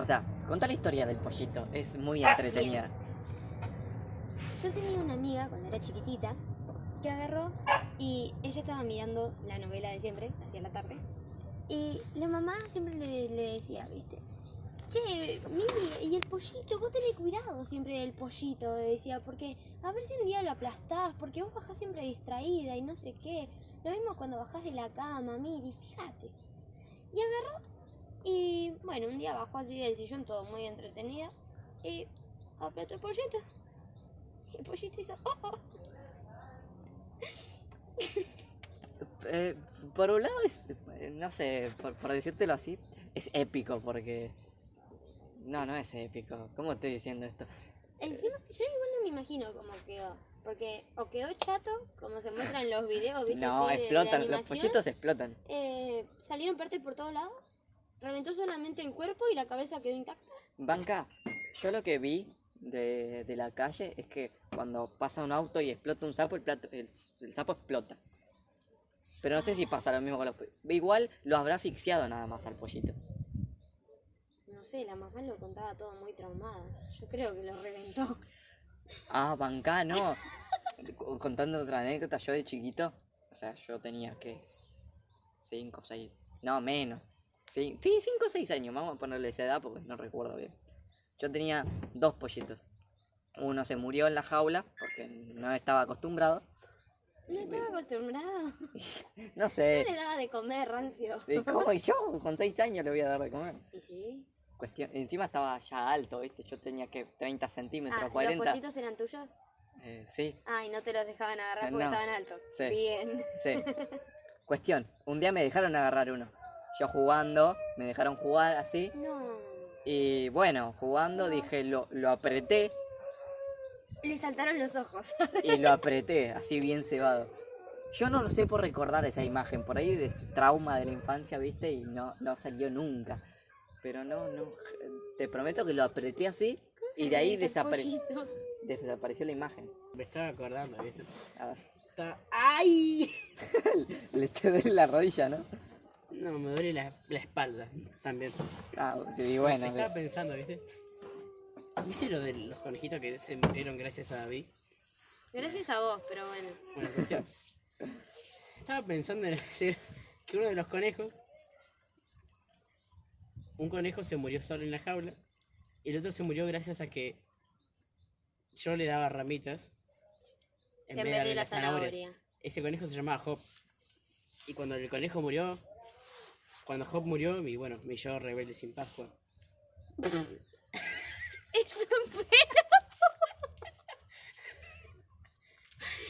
O 0.00 0.06
sea, 0.06 0.24
contá 0.48 0.66
la 0.66 0.72
historia 0.72 1.06
del 1.06 1.16
pollito. 1.16 1.66
Es 1.72 1.96
muy 1.96 2.24
entretenida. 2.24 2.88
Yo 4.62 4.70
tenía 4.70 4.98
una 4.98 5.14
amiga 5.14 5.48
cuando 5.48 5.68
era 5.68 5.80
chiquitita 5.80 6.34
que 7.02 7.10
agarró 7.10 7.50
y 7.98 8.34
ella 8.42 8.60
estaba 8.60 8.82
mirando 8.82 9.32
la 9.46 9.58
novela 9.58 9.90
de 9.90 10.00
siempre, 10.00 10.30
hacia 10.44 10.60
la 10.60 10.70
tarde. 10.70 10.96
Y 11.68 12.00
la 12.14 12.28
mamá 12.28 12.54
siempre 12.68 12.94
le, 12.94 13.28
le 13.28 13.52
decía, 13.54 13.88
¿viste? 13.92 14.18
Che, 14.88 15.40
Mili, 15.50 16.10
y 16.10 16.16
el 16.16 16.26
pollito, 16.26 16.78
vos 16.80 16.90
tenés 16.90 17.14
cuidado 17.14 17.64
siempre 17.64 18.00
del 18.00 18.12
pollito, 18.12 18.76
le 18.76 18.82
decía, 18.82 19.20
porque 19.20 19.56
a 19.82 19.92
ver 19.92 20.02
si 20.02 20.14
un 20.14 20.26
día 20.26 20.42
lo 20.42 20.50
aplastás, 20.50 21.14
porque 21.14 21.42
vos 21.42 21.54
bajás 21.54 21.78
siempre 21.78 22.02
distraída 22.02 22.76
y 22.76 22.82
no 22.82 22.96
sé 22.96 23.14
qué. 23.22 23.48
Lo 23.84 23.92
mismo 23.92 24.16
cuando 24.16 24.38
bajás 24.38 24.64
de 24.64 24.72
la 24.72 24.88
cama, 24.90 25.38
Mili, 25.38 25.72
fíjate. 25.72 26.30
Y 27.12 27.20
agarró 27.20 27.64
y 28.24 28.72
bueno, 28.82 29.06
un 29.08 29.18
día 29.18 29.34
bajó 29.34 29.58
así 29.58 29.78
del 29.78 29.96
sillón, 29.96 30.24
todo 30.24 30.44
muy 30.44 30.66
entretenida, 30.66 31.30
y 31.82 32.06
apretó 32.60 32.94
el 32.94 33.00
pollito. 33.00 33.38
Y 34.52 34.56
el 34.58 34.64
pollito 34.64 35.00
hizo, 35.00 35.16
"Oh, 35.24 35.34
oh". 35.42 35.58
Eh, 39.26 39.54
por 39.94 40.10
un 40.10 40.22
lado 40.22 40.34
es, 40.44 40.60
no 41.12 41.30
sé, 41.30 41.70
por, 41.80 41.94
por 41.94 42.10
decírtelo 42.12 42.54
así, 42.54 42.78
es 43.14 43.28
épico 43.32 43.80
porque... 43.80 44.30
No, 45.44 45.66
no 45.66 45.76
es 45.76 45.94
épico. 45.94 46.48
¿Cómo 46.56 46.72
estoy 46.72 46.90
diciendo 46.92 47.26
esto? 47.26 47.44
Encima, 48.00 48.36
yo 48.50 48.64
igual 48.64 48.88
no 48.96 49.02
me 49.02 49.08
imagino 49.08 49.52
cómo 49.52 49.72
quedó. 49.86 50.16
Porque 50.42 50.84
o 50.96 51.06
quedó 51.06 51.32
chato, 51.34 51.70
como 51.98 52.20
se 52.22 52.30
muestra 52.30 52.62
en 52.62 52.70
los 52.70 52.88
videos, 52.88 53.26
¿viste? 53.26 53.44
No, 53.44 53.64
así 53.66 53.72
de- 53.72 53.76
de 53.78 53.84
explotan, 53.84 54.30
los 54.30 54.40
pollitos 54.42 54.86
explotan. 54.86 55.36
Eh, 55.48 56.04
salieron 56.18 56.56
partes 56.56 56.80
por 56.80 56.94
todos 56.94 57.12
lados. 57.12 57.32
Reventó 58.00 58.32
solamente 58.34 58.82
el 58.82 58.92
cuerpo 58.94 59.24
y 59.30 59.34
la 59.34 59.46
cabeza 59.46 59.80
quedó 59.80 59.94
intacta. 59.96 60.32
Banca, 60.56 61.06
yo 61.54 61.70
lo 61.70 61.82
que 61.82 61.98
vi 61.98 62.32
de, 62.54 63.24
de 63.24 63.36
la 63.36 63.50
calle 63.52 63.94
es 63.96 64.06
que 64.06 64.32
cuando 64.54 64.88
pasa 64.88 65.22
un 65.24 65.32
auto 65.32 65.60
y 65.60 65.70
explota 65.70 66.06
un 66.06 66.14
sapo, 66.14 66.36
el, 66.36 66.42
plato, 66.42 66.68
el, 66.72 66.86
sapo 66.88 67.52
explota. 67.52 67.96
Pero 69.22 69.36
no 69.36 69.42
sé 69.42 69.54
si 69.54 69.66
pasa 69.66 69.92
lo 69.92 70.00
mismo 70.00 70.16
con 70.16 70.26
los 70.26 70.34
pollitos. 70.34 70.58
Igual 70.68 71.10
lo 71.24 71.36
habrá 71.36 71.56
asfixiado 71.56 72.08
nada 72.08 72.26
más 72.26 72.46
al 72.46 72.56
pollito. 72.56 72.94
No 74.46 74.64
sé, 74.64 74.84
la 74.84 74.96
mamá 74.96 75.20
lo 75.22 75.36
contaba 75.36 75.74
todo 75.74 75.92
muy 76.00 76.12
traumada. 76.14 76.64
Yo 76.98 77.06
creo 77.06 77.34
que 77.34 77.42
lo 77.42 77.60
reventó. 77.62 78.18
Ah, 79.10 79.34
banca, 79.38 79.84
no. 79.84 80.14
Co- 80.96 81.18
Contando 81.18 81.60
otra 81.62 81.80
anécdota, 81.80 82.16
yo 82.16 82.32
de 82.32 82.44
chiquito, 82.44 82.92
o 83.30 83.34
sea, 83.34 83.54
yo 83.54 83.78
tenía 83.78 84.14
que 84.18 84.40
5 85.42 85.80
o 85.80 85.84
6, 85.84 86.10
no 86.42 86.60
menos. 86.60 87.00
Sí, 87.50 87.76
sí, 87.80 87.98
5 88.00 88.26
o 88.26 88.28
6 88.28 88.48
años, 88.52 88.72
vamos 88.72 88.94
a 88.94 88.98
ponerle 89.00 89.28
esa 89.30 89.42
edad 89.42 89.60
porque 89.60 89.80
no 89.80 89.96
recuerdo 89.96 90.36
bien. 90.36 90.54
Yo 91.18 91.32
tenía 91.32 91.64
dos 91.94 92.14
pollitos. 92.14 92.62
Uno 93.38 93.64
se 93.64 93.74
murió 93.74 94.06
en 94.06 94.14
la 94.14 94.22
jaula 94.22 94.64
porque 94.78 95.08
no 95.08 95.50
estaba 95.52 95.80
acostumbrado. 95.80 96.44
No 97.26 97.40
estaba 97.40 97.66
acostumbrado. 97.66 98.52
No 99.34 99.48
sé, 99.48 99.84
No 99.84 99.92
le 99.92 99.98
daba 99.98 100.16
de 100.16 100.28
comer 100.28 100.68
rancio. 100.68 101.20
¿y 101.26 101.42
¿cómo 101.42 101.72
yo 101.72 102.20
con 102.22 102.36
6 102.36 102.60
años 102.60 102.84
le 102.84 102.90
voy 102.92 103.00
a 103.00 103.08
dar 103.08 103.20
de 103.20 103.30
comer? 103.32 103.56
Y 103.72 103.80
sí. 103.80 104.24
Cuestión, 104.56 104.88
encima 104.94 105.24
estaba 105.24 105.58
ya 105.58 105.90
alto, 105.90 106.20
¿viste? 106.20 106.44
Yo 106.44 106.56
tenía 106.56 106.86
que 106.86 107.04
30 107.04 107.48
centímetros, 107.48 108.00
Ah, 108.00 108.04
¿los 108.04 108.12
40. 108.12 108.44
pollitos 108.44 108.76
eran 108.76 108.96
tuyos? 108.96 109.28
Eh, 109.82 110.04
sí, 110.06 110.38
Ah, 110.46 110.64
y 110.64 110.68
no 110.70 110.82
te 110.82 110.92
los 110.92 111.04
dejaban 111.04 111.40
agarrar 111.40 111.70
porque 111.72 111.84
no. 111.84 111.90
estaban 111.90 112.14
altos. 112.14 112.40
Sí. 112.56 112.68
Bien. 112.68 113.24
Sí. 113.42 113.54
Cuestión, 114.44 114.86
un 115.04 115.18
día 115.18 115.32
me 115.32 115.42
dejaron 115.42 115.74
agarrar 115.74 116.12
uno. 116.12 116.30
Yo 116.78 116.88
jugando, 116.88 117.56
me 117.76 117.84
dejaron 117.84 118.16
jugar 118.16 118.56
así. 118.56 118.90
No. 118.94 119.20
Y 119.84 120.28
bueno, 120.28 120.72
jugando 120.78 121.28
dije, 121.28 121.64
lo, 121.64 121.86
lo 121.90 122.10
apreté 122.10 122.70
Le 124.02 124.18
saltaron 124.18 124.58
los 124.58 124.76
ojos. 124.76 125.14
y 125.42 125.56
lo 125.56 125.70
apreté, 125.70 126.30
así 126.32 126.60
bien 126.60 126.82
cebado. 126.84 127.26
Yo 127.92 128.08
no 128.08 128.22
lo 128.22 128.30
sé 128.30 128.46
por 128.46 128.60
recordar 128.60 129.04
esa 129.04 129.24
imagen, 129.24 129.64
por 129.64 129.76
ahí 129.78 129.96
de 129.96 130.10
su 130.10 130.26
trauma 130.26 130.78
de 130.78 130.84
la 130.84 130.92
infancia, 130.92 131.38
viste, 131.38 131.70
y 131.72 131.80
no, 131.80 132.14
no 132.20 132.36
salió 132.36 132.70
nunca. 132.70 133.20
Pero 133.82 134.04
no, 134.04 134.28
no, 134.28 134.52
te 135.18 135.28
prometo 135.28 135.64
que 135.64 135.72
lo 135.72 135.82
apreté 135.82 136.28
así 136.28 136.58
y 136.96 137.08
de 137.08 137.16
ahí 137.16 137.36
desapare- 137.36 138.00
desapareció 138.62 139.26
la 139.26 139.32
imagen. 139.32 139.68
Me 139.94 140.04
estaba 140.04 140.28
acordando, 140.28 140.80
¿viste? 140.82 141.02
A 141.38 141.46
ver. 141.46 141.56
¡Ay! 142.30 143.10
le 144.12 144.28
te 144.28 144.50
doy 144.50 144.72
la 144.72 144.86
rodilla, 144.86 145.28
¿no? 145.28 145.44
No, 146.12 146.38
me 146.38 146.50
duele 146.50 146.72
la, 146.72 146.92
la 147.08 147.18
espalda 147.18 147.68
también. 148.02 148.32
Ah, 148.76 148.98
y 149.16 149.38
bueno, 149.38 149.66
Estaba 149.66 149.94
pensando, 149.94 150.34
¿viste? 150.34 150.60
¿Viste 151.86 152.10
lo 152.10 152.20
de 152.20 152.32
los 152.32 152.58
conejitos 152.58 153.00
que 153.00 153.18
se 153.18 153.36
murieron 153.36 153.78
gracias 153.78 154.10
a 154.12 154.16
David? 154.16 154.44
Gracias 155.32 155.70
a 155.70 155.80
vos, 155.80 156.02
pero 156.08 156.26
bueno. 156.26 156.48
Bueno, 156.74 156.90
cuestión. 156.90 157.26
Estaba 158.58 158.86
pensando 158.86 159.26
en 159.26 159.34
hacer 159.34 159.76
que 160.26 160.36
uno 160.36 160.46
de 160.46 160.54
los 160.54 160.66
conejos. 160.66 161.12
Un 163.56 163.68
conejo 163.68 164.02
se 164.04 164.16
murió 164.16 164.42
solo 164.42 164.64
en 164.64 164.70
la 164.70 164.78
jaula. 164.78 165.14
Y 165.84 165.90
el 165.90 165.98
otro 165.98 166.12
se 166.12 166.22
murió 166.22 166.46
gracias 166.46 166.80
a 166.80 166.88
que 166.88 167.16
yo 168.54 168.76
le 168.76 168.86
daba 168.86 169.08
ramitas. 169.08 169.70
En 170.88 171.02
vez 171.02 171.24
de 171.24 171.34
la 171.34 171.46
zanahoria. 171.46 172.12
Ese 172.42 172.62
conejo 172.62 172.88
se 172.88 172.94
llamaba 172.96 173.22
Hop. 173.24 173.40
Y 174.46 174.54
cuando 174.54 174.74
el 174.74 174.88
conejo 174.88 175.20
murió. 175.20 175.58
Cuando 176.70 176.86
Hop 176.92 177.04
murió, 177.04 177.36
y 177.48 177.56
bueno, 177.56 177.80
me 177.82 177.96
llevó 177.96 178.20
rebelde 178.20 178.54
sin 178.54 178.72
Pascua. 178.72 179.12
Es 181.52 181.76
un 181.76 182.12
pelo. 182.12 182.28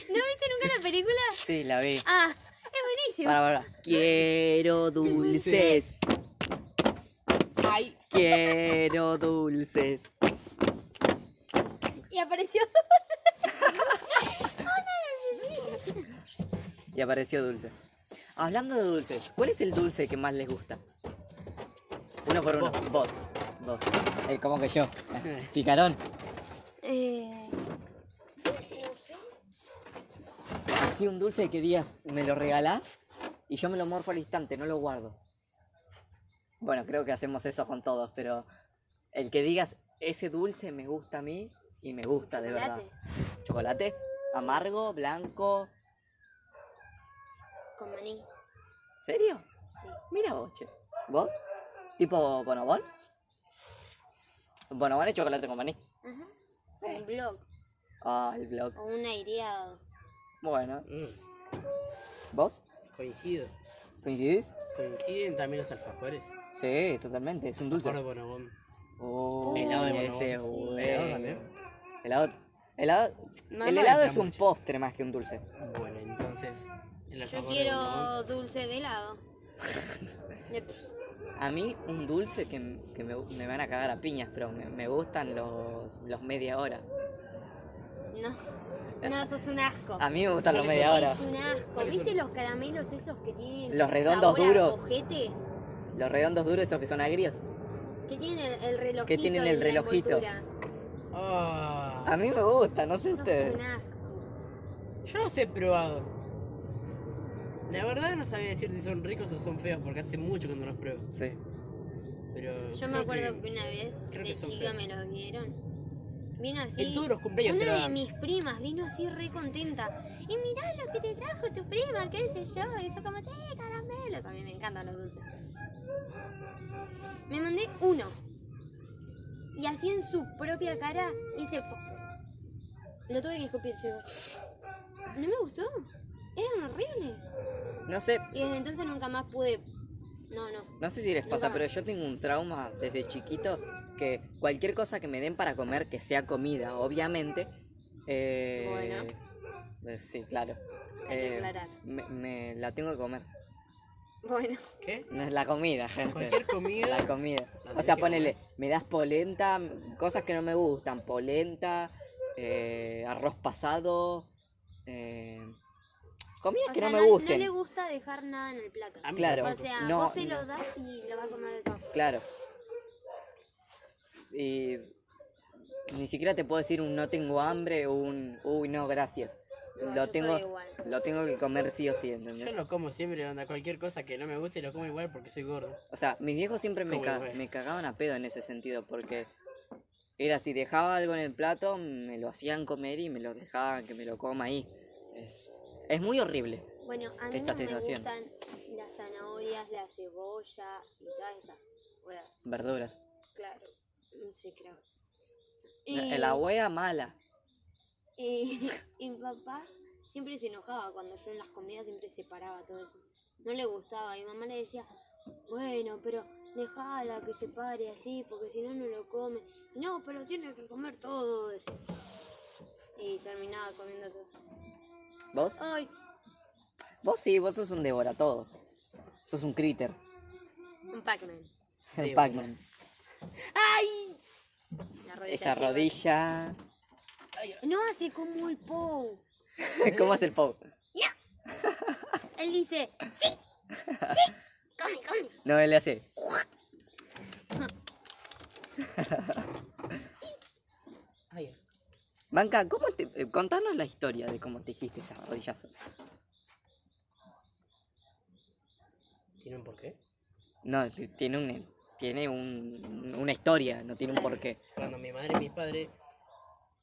¿No 0.07 0.13
viste 0.13 0.45
nunca 0.51 0.77
la 0.77 0.83
película? 0.83 1.15
sí, 1.33 1.63
la 1.63 1.79
vi. 1.79 1.99
Ah, 2.05 2.31
es 2.31 2.79
buenísimo. 2.85 3.29
Para, 3.31 3.63
para. 3.63 3.81
Quiero 3.81 4.91
dulces. 4.91 5.97
¡Ay! 7.67 7.97
Quiero 8.07 9.17
dulces. 9.17 10.01
Y 12.11 12.19
apareció. 12.19 12.61
Y 16.95 17.01
apareció 17.01 17.43
dulce. 17.43 17.71
Hablando 18.35 18.75
de 18.75 18.83
dulces, 18.83 19.33
¿cuál 19.35 19.49
es 19.49 19.61
el 19.61 19.71
dulce 19.71 20.07
que 20.07 20.17
más 20.17 20.33
les 20.33 20.47
gusta? 20.47 20.77
Uno 22.29 22.41
por 22.41 22.55
uno. 22.57 22.71
Vos. 22.91 23.09
Vos. 23.65 23.79
Eh, 24.29 24.39
¿Cómo 24.39 24.59
que 24.59 24.67
yo? 24.67 24.87
Picarón. 25.53 25.95
Eh, 26.81 27.49
Así 30.87 31.07
un 31.07 31.19
dulce 31.19 31.49
que 31.49 31.61
digas, 31.61 31.97
¿me 32.03 32.23
lo 32.23 32.35
regalás? 32.35 32.95
Y 33.47 33.55
yo 33.55 33.69
me 33.69 33.77
lo 33.77 33.85
morfo 33.85 34.11
al 34.11 34.17
instante, 34.17 34.57
no 34.57 34.65
lo 34.65 34.77
guardo. 34.77 35.15
Bueno, 36.59 36.85
creo 36.85 37.05
que 37.05 37.11
hacemos 37.11 37.45
eso 37.45 37.65
con 37.65 37.81
todos, 37.81 38.11
pero 38.15 38.45
el 39.13 39.31
que 39.31 39.41
digas, 39.41 39.77
ese 39.99 40.29
dulce 40.29 40.71
me 40.71 40.85
gusta 40.87 41.19
a 41.19 41.21
mí 41.21 41.49
y 41.81 41.93
me 41.93 42.01
gusta 42.03 42.41
de 42.41 42.51
verdad. 42.51 42.81
¿Chocolate? 43.43 43.93
¿Amargo? 44.33 44.93
¿Blanco? 44.93 45.67
Con 47.81 47.91
maní. 47.91 48.21
¿Serio? 49.03 49.41
Sí. 49.81 49.87
Mira 50.11 50.33
vos, 50.35 50.53
che. 50.53 50.67
¿Vos? 51.07 51.29
¿Tipo 51.97 52.43
bonobón? 52.43 52.81
Bonobón 54.69 55.07
es 55.07 55.15
chocolate 55.15 55.47
con 55.47 55.57
maní. 55.57 55.75
Ajá. 56.03 56.27
Un 56.81 57.05
blog 57.05 57.37
Ah, 58.03 58.33
el 58.35 58.47
blog. 58.47 58.73
o 58.77 58.85
un 58.85 59.03
aireado. 59.05 59.79
Bueno, 60.43 60.83
Mm, 60.87 61.05
¿vos? 62.33 62.59
coincido. 62.95 63.47
¿Coincidís? 64.03 64.51
Coinciden 64.75 65.35
también 65.35 65.61
los 65.61 65.71
alfajores. 65.71 66.23
Sí, 66.53 66.97
totalmente, 67.01 67.49
es 67.49 67.59
un 67.61 67.69
dulce. 67.69 67.89
Alfajor 67.89 68.15
de 68.15 68.21
bonobón. 68.21 68.49
Oh, 68.99 69.53
Helado 69.57 69.85
de 69.85 70.05
ese 70.05 70.37
bonobón. 70.37 70.65
bueno. 70.73 70.79
Helado 70.81 71.11
también. 71.11 71.51
Helado. 72.03 72.33
helado- 72.77 73.13
No, 73.51 73.65
el 73.65 73.75
no 73.75 73.81
helado 73.81 74.03
es 74.03 74.17
un 74.17 74.27
mucho. 74.27 74.39
postre 74.39 74.79
más 74.79 74.93
que 74.93 75.03
un 75.03 75.11
dulce. 75.11 75.39
Bueno, 75.77 75.99
entonces. 75.99 76.65
El 77.11 77.27
Yo 77.27 77.41
de 77.41 77.47
quiero 77.47 78.23
dulce 78.23 78.67
de 78.67 78.77
helado. 78.77 79.17
A 81.39 81.49
mí, 81.49 81.75
un 81.87 82.05
dulce 82.05 82.45
que, 82.45 82.77
que 82.93 83.03
me, 83.03 83.15
me 83.15 83.47
van 83.47 83.61
a 83.61 83.67
cagar 83.67 83.89
a 83.89 83.95
piñas, 83.97 84.29
pero 84.31 84.51
me, 84.51 84.65
me 84.65 84.87
gustan 84.87 85.33
los, 85.35 85.99
los 86.05 86.21
media 86.21 86.59
hora. 86.59 86.79
No. 88.21 89.09
No, 89.09 89.25
sos 89.27 89.47
un 89.47 89.59
asco. 89.59 89.97
A 89.99 90.09
mí 90.11 90.23
me 90.27 90.31
gustan 90.33 90.55
los 90.55 90.65
¿Cuáles 90.65 90.83
media 90.83 90.95
hora. 90.95 91.11
Es 91.13 91.19
un 91.19 91.35
asco. 91.35 91.71
¿Cuáles 91.73 91.97
¿Viste 91.97 92.13
los 92.15 92.29
caramelos 92.29 92.91
esos 92.91 93.17
que 93.25 93.33
tienen 93.33 93.75
Los 93.75 93.89
redondos 93.89 94.35
sabor 94.35 94.39
a 94.39 94.45
duros. 94.53 94.81
cojete? 94.81 95.31
Los 95.97 96.11
redondos 96.11 96.45
duros, 96.45 96.63
esos 96.63 96.79
que 96.79 96.85
son 96.85 97.01
agrios. 97.01 97.41
Que 98.07 98.17
tienen 98.17 98.45
el, 98.45 98.63
el 98.63 98.77
relojito. 98.77 99.05
Que 99.07 99.17
tienen 99.17 99.47
el 99.47 99.59
relojito. 99.61 100.21
Ah, 101.13 102.03
A 102.05 102.17
mí 102.17 102.29
me 102.29 102.43
gusta, 102.43 102.85
no 102.85 102.99
sé 102.99 103.09
Sos 103.11 103.19
ustedes. 103.19 103.55
un 103.55 103.61
asco. 103.61 103.87
yo 105.05 105.17
los 105.19 105.37
he 105.39 105.47
probado. 105.47 106.03
La 107.71 107.85
verdad 107.85 108.15
no 108.15 108.25
sabía 108.25 108.49
decir 108.49 108.71
si 108.73 108.81
son 108.81 109.03
ricos 109.03 109.31
o 109.31 109.39
son 109.39 109.59
feos 109.59 109.81
porque 109.83 110.01
hace 110.01 110.17
mucho 110.17 110.47
que 110.47 110.55
no 110.55 110.65
los 110.65 110.77
pruebo. 110.77 111.01
Sí. 111.11 111.31
Pero 112.33 112.73
Yo 112.73 112.87
me 112.87 112.93
creo 112.93 113.01
acuerdo 113.01 113.41
que, 113.41 113.51
una 113.51 113.63
vez 113.65 113.95
creo 114.11 114.25
de 114.25 114.33
son 114.35 114.49
chica 114.49 114.71
feos. 114.71 114.75
me 114.75 114.87
lo 114.87 115.05
dieron. 115.09 115.71
Vino 116.39 116.61
así. 116.61 116.81
En 116.83 116.93
todos 116.95 117.09
los 117.09 117.19
cumpleaños 117.21 117.59
te 117.59 117.65
lo 117.65 117.71
Una 117.71 117.75
de 117.77 117.81
dan. 117.83 117.93
mis 117.93 118.13
primas 118.13 118.59
vino 118.59 118.85
así 118.85 119.07
re 119.09 119.29
contenta. 119.29 120.03
Y 120.21 120.25
mirá 120.37 120.73
lo 120.85 120.91
que 120.91 120.99
te 120.99 121.15
trajo 121.15 121.47
tu 121.53 121.63
prima, 121.65 122.09
qué 122.09 122.27
sé 122.29 122.45
yo. 122.45 122.63
Y 122.81 122.89
fue 122.91 123.03
como, 123.03 123.19
sí, 123.21 123.27
caramelos. 123.57 124.25
A 124.25 124.31
mí 124.31 124.43
me 124.43 124.51
encantan 124.53 124.87
los 124.87 124.97
dulces. 124.97 125.23
Me 127.29 127.39
mandé 127.39 127.69
uno. 127.79 128.05
Y 129.55 129.65
así 129.67 129.89
en 129.91 130.03
su 130.03 130.25
propia 130.37 130.77
cara 130.79 131.09
hice. 131.37 131.61
Lo 133.09 133.21
tuve 133.21 133.37
que 133.37 133.45
escupir, 133.45 133.73
yo. 133.83 133.89
No 135.15 135.27
me 135.27 135.37
gustó. 135.41 135.63
Eran 136.41 136.71
horribles. 136.71 137.17
No 137.87 137.99
sé, 137.99 138.19
Y 138.33 138.39
desde 138.43 138.57
entonces 138.57 138.85
nunca 138.85 139.07
más 139.09 139.25
pude. 139.25 139.59
No, 140.29 140.49
no. 140.49 140.63
no 140.79 140.89
sé 140.89 141.01
si 141.01 141.13
les 141.13 141.25
Nunca 141.25 141.35
pasa, 141.35 141.49
más. 141.49 141.57
pero 141.57 141.65
yo 141.71 141.83
tengo 141.83 142.05
un 142.05 142.19
trauma 142.19 142.71
desde 142.79 143.05
chiquito 143.07 143.59
que 143.97 144.21
cualquier 144.39 144.73
cosa 144.73 144.99
que 144.99 145.07
me 145.09 145.19
den 145.19 145.35
para 145.35 145.55
comer, 145.55 145.87
que 145.87 145.99
sea 145.99 146.25
comida, 146.25 146.77
obviamente. 146.77 147.47
eh, 148.07 148.67
Bueno. 148.71 149.11
eh, 149.87 149.99
sí, 149.99 150.23
claro. 150.23 150.55
Hay 151.09 151.17
que 151.17 151.27
eh, 151.27 151.35
aclarar. 151.37 151.67
me, 151.83 152.03
me 152.07 152.55
la 152.55 152.71
tengo 152.71 152.91
que 152.91 152.97
comer. 152.97 153.21
Bueno. 154.23 154.57
¿Qué? 154.85 155.05
No 155.11 155.23
es 155.23 155.31
la 155.33 155.45
comida, 155.45 155.89
gente. 155.89 156.13
Cualquier 156.13 156.45
comida. 156.45 156.87
La 156.87 157.07
comida. 157.07 157.45
La 157.65 157.71
O 157.73 157.81
sea, 157.81 157.97
ponele, 157.97 158.37
me 158.57 158.69
das 158.69 158.83
polenta, 158.83 159.59
cosas 159.97 160.23
que 160.23 160.33
no 160.35 160.41
me 160.43 160.53
gustan. 160.53 161.01
Polenta, 161.05 161.89
eh, 162.37 163.03
arroz 163.07 163.35
pasado, 163.35 164.27
eh, 164.85 165.41
comidas 166.41 166.69
O 166.69 166.73
que 166.73 166.79
sea, 166.79 166.89
no 166.89 166.97
me 166.97 167.03
gusten. 167.03 167.37
No 167.39 167.43
le 167.45 167.49
gusta 167.49 167.87
dejar 167.87 168.23
nada 168.23 168.51
en 168.51 168.57
el 168.63 168.71
plato. 168.71 168.99
A 169.03 169.11
mí 169.11 169.17
Claro. 169.17 169.45
O 169.47 169.55
sea, 169.55 169.81
No, 169.81 169.97
vos 170.03 170.13
se 170.13 170.25
lo 170.25 170.45
das 170.45 170.73
y 170.77 171.09
lo 171.09 171.17
va 171.17 171.23
a 171.23 171.27
comer 171.27 171.53
de 171.55 171.61
todo. 171.63 171.77
Claro. 171.93 172.21
Y 174.31 174.77
ni 175.97 176.07
siquiera 176.07 176.33
te 176.35 176.45
puedo 176.45 176.57
decir 176.59 176.81
un 176.81 176.95
no 176.95 177.09
tengo 177.09 177.41
hambre 177.41 177.85
o 177.87 177.93
un 177.93 178.39
uy 178.43 178.69
no 178.69 178.87
gracias. 178.87 179.37
No, 179.81 179.95
lo 179.95 180.07
tengo 180.07 180.37
lo 180.85 181.01
tengo 181.01 181.25
que 181.25 181.37
comer 181.37 181.71
sí 181.71 181.89
o 181.89 181.95
sí, 181.95 182.11
¿entendés? 182.11 182.49
Yo 182.49 182.55
lo 182.55 182.67
como 182.67 182.91
siempre, 182.91 183.25
onda, 183.27 183.45
cualquier 183.45 183.79
cosa 183.79 184.03
que 184.03 184.17
no 184.17 184.27
me 184.27 184.37
guste 184.37 184.61
lo 184.61 184.71
como 184.73 184.85
igual 184.85 185.11
porque 185.11 185.29
soy 185.29 185.43
gordo. 185.43 185.75
O 185.91 185.97
sea, 185.97 186.17
mis 186.19 186.35
viejos 186.35 186.61
siempre 186.61 186.85
me, 186.85 187.01
ca- 187.01 187.19
me 187.35 187.47
cagaban 187.47 187.85
a 187.85 187.97
pedo 187.97 188.15
en 188.15 188.25
ese 188.25 188.41
sentido 188.41 188.83
porque 188.85 189.25
era 190.17 190.37
si 190.39 190.53
dejaba 190.53 190.95
algo 190.97 191.13
en 191.13 191.19
el 191.19 191.33
plato, 191.33 191.77
me 191.77 192.17
lo 192.19 192.29
hacían 192.29 192.65
comer 192.65 192.99
y 192.99 193.09
me 193.09 193.19
lo 193.19 193.33
dejaban 193.33 193.85
que 193.85 193.95
me 193.95 194.05
lo 194.05 194.17
coma 194.17 194.45
ahí. 194.45 194.67
Es, 195.15 195.49
es 195.91 196.01
muy 196.01 196.19
horrible. 196.19 196.63
Bueno, 196.85 197.11
a 197.19 197.27
mí 197.29 197.35
Esta 197.35 197.51
no 197.53 197.57
sensación. 197.57 198.03
me 198.03 198.11
gustan 198.11 198.75
las 198.75 198.95
zanahorias, 198.95 199.69
la 199.71 199.87
cebolla 199.87 200.83
y 200.99 201.05
todas 201.05 201.35
esas 201.37 201.57
huevas. 202.03 202.31
Verduras. 202.43 202.97
Claro. 203.35 203.65
No 204.13 204.31
sé, 204.33 204.53
creo. 204.53 204.77
La, 205.85 206.17
la 206.17 206.35
hueá 206.35 206.69
mala. 206.69 207.15
Y, 208.17 208.69
y 208.97 209.09
mi 209.09 209.17
papá 209.17 209.65
siempre 210.09 210.37
se 210.37 210.47
enojaba 210.47 210.91
cuando 210.91 211.15
yo 211.15 211.31
en 211.31 211.37
las 211.37 211.47
comidas 211.49 211.85
siempre 211.85 212.09
separaba 212.09 212.61
todo 212.65 212.85
eso. 212.85 212.97
No 213.39 213.53
le 213.53 213.65
gustaba. 213.65 214.17
Y 214.17 214.25
mamá 214.25 214.45
le 214.45 214.57
decía, 214.57 214.85
bueno, 215.49 215.99
pero 216.03 216.25
déjala 216.55 217.21
que 217.21 217.33
se 217.33 217.47
pare 217.47 217.89
así, 217.89 218.25
porque 218.29 218.49
si 218.49 218.61
no, 218.61 218.73
no 218.73 218.85
lo 218.85 219.07
come. 219.09 219.41
No, 219.75 220.03
pero 220.05 220.25
tiene 220.25 220.53
que 220.53 220.67
comer 220.67 220.99
todo. 220.99 221.47
decía. 221.47 221.73
Y 222.99 223.17
terminaba 223.19 223.71
comiendo 223.73 224.11
todo. 224.11 224.25
¿Vos? 225.33 225.55
Ay, 225.59 225.87
Vos 227.03 227.19
sí, 227.19 227.39
vos 227.39 227.55
sos 227.55 227.71
un 227.71 227.81
devora 227.81 228.13
todo. 228.13 228.45
Sos 229.25 229.43
un 229.43 229.53
critter. 229.53 229.91
un 230.93 231.01
Pac-Man. 231.01 231.39
El 231.97 232.09
Sí, 232.09 232.15
Pac-Man. 232.15 232.59
Rodilla 235.15 235.33
Esa 235.33 235.55
rodilla. 235.55 236.55
No 237.63 237.77
hace 237.89 238.11
como 238.11 238.49
el 238.49 238.57
Pou. 238.57 239.19
¿Cómo 239.97 240.13
es 240.13 240.21
el 240.21 240.31
Pau? 240.31 240.55
Él 242.37 242.51
dice, 242.53 242.89
sí, 243.19 243.29
sí, 243.69 244.33
come, 244.81 244.95
come. 245.07 245.29
No, 245.43 245.59
él 245.59 245.69
le 245.69 245.75
hace. 245.75 246.01
Banca, 252.31 252.67
¿cómo 252.67 252.85
te, 252.87 253.09
eh, 253.15 253.27
contanos 253.29 253.75
la 253.75 253.83
historia 253.85 254.25
de 254.27 254.39
cómo 254.39 254.61
te 254.61 254.71
hiciste 254.71 255.01
esa 255.01 255.15
rodillazo. 255.15 255.69
¿Tiene 259.41 259.57
un 259.57 259.63
porqué? 259.63 259.97
No, 260.63 260.89
t- 260.89 261.07
tiene 261.09 261.37
un, 261.37 261.65
tiene 261.97 262.29
un, 262.29 263.15
una 263.17 263.31
historia, 263.31 263.83
no 263.83 263.97
tiene 263.97 264.13
un 264.13 264.21
porqué. 264.21 264.57
Cuando 264.75 264.97
mi 264.97 265.11
madre 265.11 265.33
y 265.35 265.39
mi 265.39 265.49
padre 265.49 265.89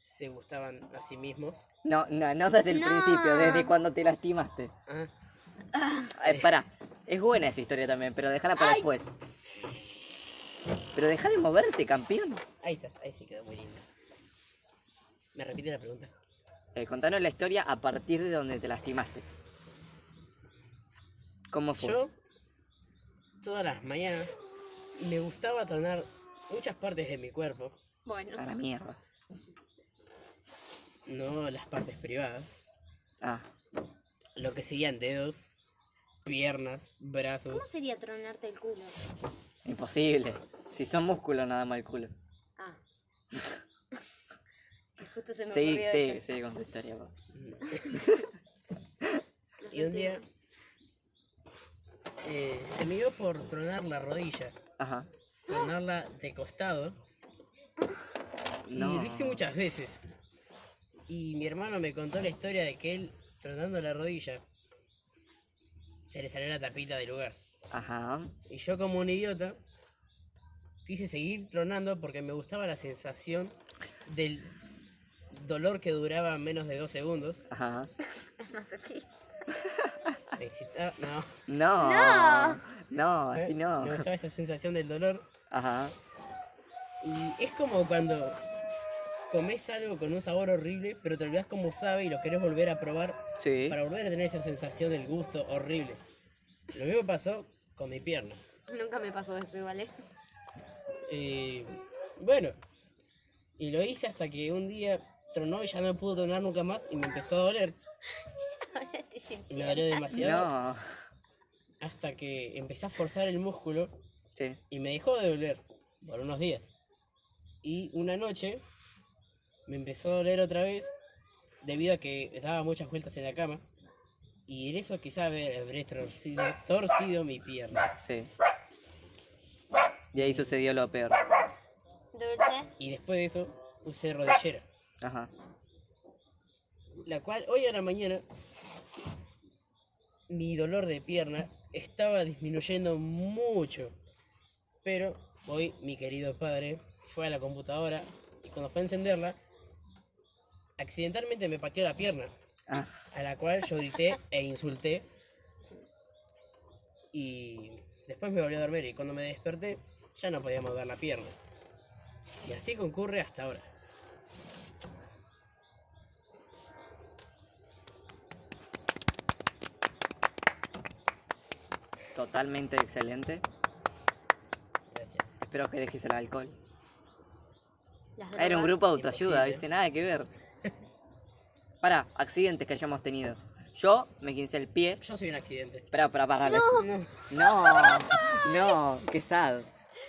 se 0.04 0.28
gustaban 0.28 0.80
a 0.94 1.00
sí 1.00 1.16
mismos. 1.16 1.64
No, 1.84 2.04
no, 2.10 2.34
no 2.34 2.50
desde 2.50 2.72
el 2.72 2.80
No. 2.80 2.86
principio, 2.86 3.36
desde 3.36 3.64
cuando 3.64 3.92
te 3.92 4.04
lastimaste. 4.04 4.70
Ah, 4.88 5.06
Eh, 6.26 6.38
pará, 6.42 6.64
es 7.06 7.20
buena 7.20 7.46
esa 7.48 7.60
historia 7.60 7.86
también, 7.86 8.12
pero 8.12 8.28
déjala 8.28 8.56
para 8.56 8.72
después. 8.74 9.10
Pero 10.94 11.06
deja 11.06 11.28
de 11.30 11.38
moverte, 11.38 11.86
campeón. 11.86 12.34
ahí 12.62 12.74
está, 12.74 12.90
ahí 13.02 13.12
sí 13.16 13.24
quedó 13.24 13.44
muy 13.44 13.56
lindo. 13.56 13.77
¿Me 15.38 15.44
repite 15.44 15.70
la 15.70 15.78
pregunta? 15.78 16.08
Eh, 16.74 16.84
contanos 16.84 17.20
la 17.20 17.28
historia 17.28 17.62
a 17.62 17.76
partir 17.80 18.20
de 18.20 18.30
donde 18.32 18.58
te 18.58 18.66
lastimaste. 18.66 19.22
¿Cómo 21.52 21.76
fue? 21.76 21.92
Yo, 21.92 22.10
todas 23.44 23.64
las 23.64 23.84
mañanas, 23.84 24.28
me 25.08 25.20
gustaba 25.20 25.64
tronar 25.64 26.04
muchas 26.50 26.74
partes 26.74 27.08
de 27.08 27.18
mi 27.18 27.30
cuerpo, 27.30 27.70
Bueno, 28.04 28.36
A 28.36 28.46
la 28.46 28.56
mierda. 28.56 28.96
no 31.06 31.48
las 31.52 31.66
partes 31.68 31.96
privadas, 31.98 32.42
Ah, 33.20 33.40
lo 34.34 34.54
que 34.54 34.64
serían 34.64 34.98
dedos, 34.98 35.52
piernas, 36.24 36.94
brazos. 36.98 37.52
¿cómo 37.52 37.64
sería 37.64 37.96
tronarte 37.96 38.48
el 38.48 38.58
culo? 38.58 38.82
imposible. 39.66 40.34
Si 40.72 40.84
son 40.84 41.04
músculos, 41.04 41.46
nada 41.46 41.64
más 41.64 41.78
el 41.78 41.84
culo. 41.84 42.08
Ah. 42.58 42.74
Que 45.18 45.32
Justo 45.32 45.34
se 45.34 45.46
me 45.46 45.52
Sí, 45.52 45.60
ocurrió 45.70 45.90
sí, 45.92 46.10
eso. 46.18 46.32
sí, 46.32 46.40
con 46.42 46.54
tu 46.54 46.60
historia. 46.60 46.96
Y 49.72 49.82
un 49.82 49.92
día 49.92 50.20
eh, 52.28 52.62
se 52.64 52.84
me 52.84 52.94
dio 52.96 53.10
por 53.12 53.48
tronar 53.48 53.84
la 53.84 53.98
rodilla, 53.98 54.50
Ajá. 54.78 55.06
tronarla 55.46 56.08
de 56.22 56.34
costado. 56.34 56.94
Y 58.68 58.74
No. 58.74 58.94
lo 58.94 59.04
hice 59.04 59.24
muchas 59.24 59.54
veces. 59.56 60.00
Y 61.08 61.34
mi 61.36 61.46
hermano 61.46 61.80
me 61.80 61.92
contó 61.94 62.20
la 62.20 62.28
historia 62.28 62.62
de 62.64 62.76
que 62.78 62.94
él, 62.94 63.12
tronando 63.40 63.80
la 63.80 63.94
rodilla, 63.94 64.40
se 66.06 66.22
le 66.22 66.28
salió 66.28 66.48
la 66.48 66.60
tapita 66.60 66.96
del 66.96 67.08
lugar. 67.08 67.36
Ajá. 67.72 68.20
Y 68.50 68.58
yo 68.58 68.78
como 68.78 68.98
un 69.00 69.10
idiota, 69.10 69.56
quise 70.86 71.08
seguir 71.08 71.48
tronando 71.48 71.98
porque 72.00 72.22
me 72.22 72.32
gustaba 72.32 72.66
la 72.66 72.76
sensación 72.76 73.50
del 74.14 74.42
dolor 75.48 75.80
que 75.80 75.90
duraba 75.90 76.36
menos 76.38 76.66
de 76.68 76.78
dos 76.78 76.92
segundos. 76.92 77.36
Ajá. 77.50 77.88
Es 78.38 78.50
masoquista. 78.52 79.08
Me 80.38 80.44
excitaba, 80.46 80.92
no. 80.98 81.24
No. 81.46 81.90
No. 81.90 82.60
No, 82.90 83.30
así 83.32 83.54
no. 83.54 83.82
Me 83.84 83.94
gustaba 83.94 84.14
esa 84.14 84.28
sensación 84.28 84.74
del 84.74 84.86
dolor. 84.88 85.22
Ajá. 85.50 85.88
Y 87.04 87.44
es 87.44 87.50
como 87.52 87.86
cuando 87.86 88.32
comes 89.32 89.68
algo 89.70 89.98
con 89.98 90.12
un 90.12 90.22
sabor 90.22 90.50
horrible, 90.50 90.96
pero 91.02 91.18
te 91.18 91.24
olvidas 91.24 91.46
cómo 91.46 91.72
sabe 91.72 92.04
y 92.04 92.08
lo 92.08 92.20
querés 92.22 92.40
volver 92.40 92.70
a 92.70 92.78
probar 92.80 93.14
Sí. 93.38 93.66
para 93.68 93.82
volver 93.82 94.06
a 94.06 94.10
tener 94.10 94.26
esa 94.26 94.40
sensación 94.42 94.90
del 94.90 95.06
gusto 95.06 95.44
horrible. 95.48 95.94
Lo 96.76 96.84
mismo 96.84 97.04
pasó 97.06 97.46
con 97.76 97.90
mi 97.90 98.00
pierna. 98.00 98.34
Nunca 98.78 98.98
me 98.98 99.10
pasó 99.12 99.36
eso 99.38 99.56
igual, 99.58 99.80
¿eh? 99.80 99.88
Eh, 101.10 101.64
bueno, 102.20 102.50
y 103.58 103.70
lo 103.70 103.82
hice 103.82 104.06
hasta 104.06 104.28
que 104.28 104.52
un 104.52 104.68
día 104.68 105.00
tronó 105.38 105.62
y 105.64 105.66
ya 105.66 105.80
no 105.80 105.94
pudo 105.96 106.16
tronar 106.16 106.42
nunca 106.42 106.62
más 106.62 106.88
y 106.90 106.96
me 106.96 107.06
empezó 107.06 107.36
a 107.36 107.44
doler. 107.44 107.74
Ahora 108.74 108.90
estoy 108.92 109.20
sin 109.20 109.44
Y 109.48 109.54
me 109.54 109.64
dolió 109.64 109.86
demasiado 109.86 110.46
No. 110.72 110.76
hasta 111.80 112.14
que 112.16 112.58
empecé 112.58 112.86
a 112.86 112.90
forzar 112.90 113.28
el 113.28 113.38
músculo 113.38 113.88
Sí. 114.34 114.56
y 114.70 114.78
me 114.78 114.90
dejó 114.90 115.16
de 115.16 115.30
doler 115.30 115.60
por 116.06 116.20
unos 116.20 116.38
días. 116.38 116.62
Y 117.62 117.90
una 117.92 118.16
noche 118.16 118.60
me 119.66 119.76
empezó 119.76 120.10
a 120.12 120.16
doler 120.16 120.40
otra 120.40 120.62
vez 120.62 120.88
debido 121.62 121.94
a 121.94 121.98
que 121.98 122.38
daba 122.42 122.62
muchas 122.62 122.88
vueltas 122.88 123.16
en 123.16 123.24
la 123.24 123.34
cama. 123.34 123.60
Y 124.46 124.70
en 124.70 124.76
eso 124.76 124.98
quizá 124.98 125.26
habré 125.26 125.84
torcido, 125.84 126.42
torcido 126.66 127.24
mi 127.24 127.38
pierna. 127.40 127.98
Sí. 127.98 128.26
Y 130.14 130.22
ahí 130.22 130.32
sucedió 130.32 130.72
lo 130.72 130.90
peor. 130.90 131.10
Dulce. 132.12 132.64
Y 132.78 132.90
después 132.92 133.18
de 133.18 133.24
eso 133.26 133.78
usé 133.84 134.14
rodillera. 134.14 134.62
Ajá. 135.00 135.28
La 137.06 137.20
cual 137.20 137.44
hoy 137.48 137.66
a 137.66 137.72
la 137.72 137.82
mañana 137.82 138.20
mi 140.28 140.56
dolor 140.56 140.86
de 140.86 141.00
pierna 141.00 141.48
estaba 141.72 142.24
disminuyendo 142.24 142.96
mucho. 142.98 143.90
Pero 144.82 145.16
Hoy 145.50 145.72
mi 145.80 145.96
querido 145.96 146.34
padre 146.34 146.78
fue 146.98 147.26
a 147.26 147.30
la 147.30 147.40
computadora 147.40 148.02
y 148.44 148.50
cuando 148.50 148.68
fue 148.68 148.82
a 148.82 148.84
encenderla, 148.84 149.34
accidentalmente 150.76 151.48
me 151.48 151.58
pateó 151.58 151.84
la 151.84 151.96
pierna, 151.96 152.26
Ah, 152.66 152.86
a 153.14 153.22
la 153.22 153.38
cual 153.38 153.64
yo 153.66 153.78
grité 153.78 154.18
e 154.30 154.42
insulté. 154.42 155.02
Y 157.12 157.70
después 158.06 158.30
me 158.30 158.42
volví 158.42 158.56
a 158.56 158.60
dormir 158.60 158.84
y 158.84 158.92
cuando 158.92 159.14
me 159.14 159.22
desperté 159.22 159.78
ya 160.18 160.30
no 160.30 160.42
podía 160.42 160.60
mover 160.60 160.86
la 160.86 160.96
pierna. 160.96 161.24
Y 162.46 162.52
así 162.52 162.76
concurre 162.76 163.22
hasta 163.22 163.44
ahora. 163.44 163.62
Totalmente 172.18 172.74
excelente. 172.74 173.40
Gracias. 174.92 175.24
Espero 175.40 175.70
que 175.70 175.78
dejes 175.78 176.04
el 176.04 176.12
alcohol. 176.12 176.48
Era 178.36 178.56
un 178.56 178.64
grupo 178.64 178.86
de 178.86 178.92
autoayuda, 178.94 179.46
imposible. 179.46 179.50
¿viste? 179.52 179.68
Nada 179.68 179.88
que 179.92 180.02
ver. 180.02 180.26
Para, 181.80 182.08
accidentes 182.16 182.66
que 182.66 182.74
hayamos 182.74 183.04
tenido. 183.04 183.36
Yo 183.72 184.08
me 184.20 184.34
quince 184.34 184.56
el 184.56 184.66
pie. 184.66 184.98
Yo 185.00 185.16
soy 185.16 185.28
un 185.28 185.36
accidente. 185.36 185.78
Espera, 185.78 186.08
para 186.08 186.26
pararles. 186.26 186.60
No. 186.82 187.06
No, 187.30 187.98
no, 188.52 189.00
qué 189.12 189.20
sad. 189.20 189.60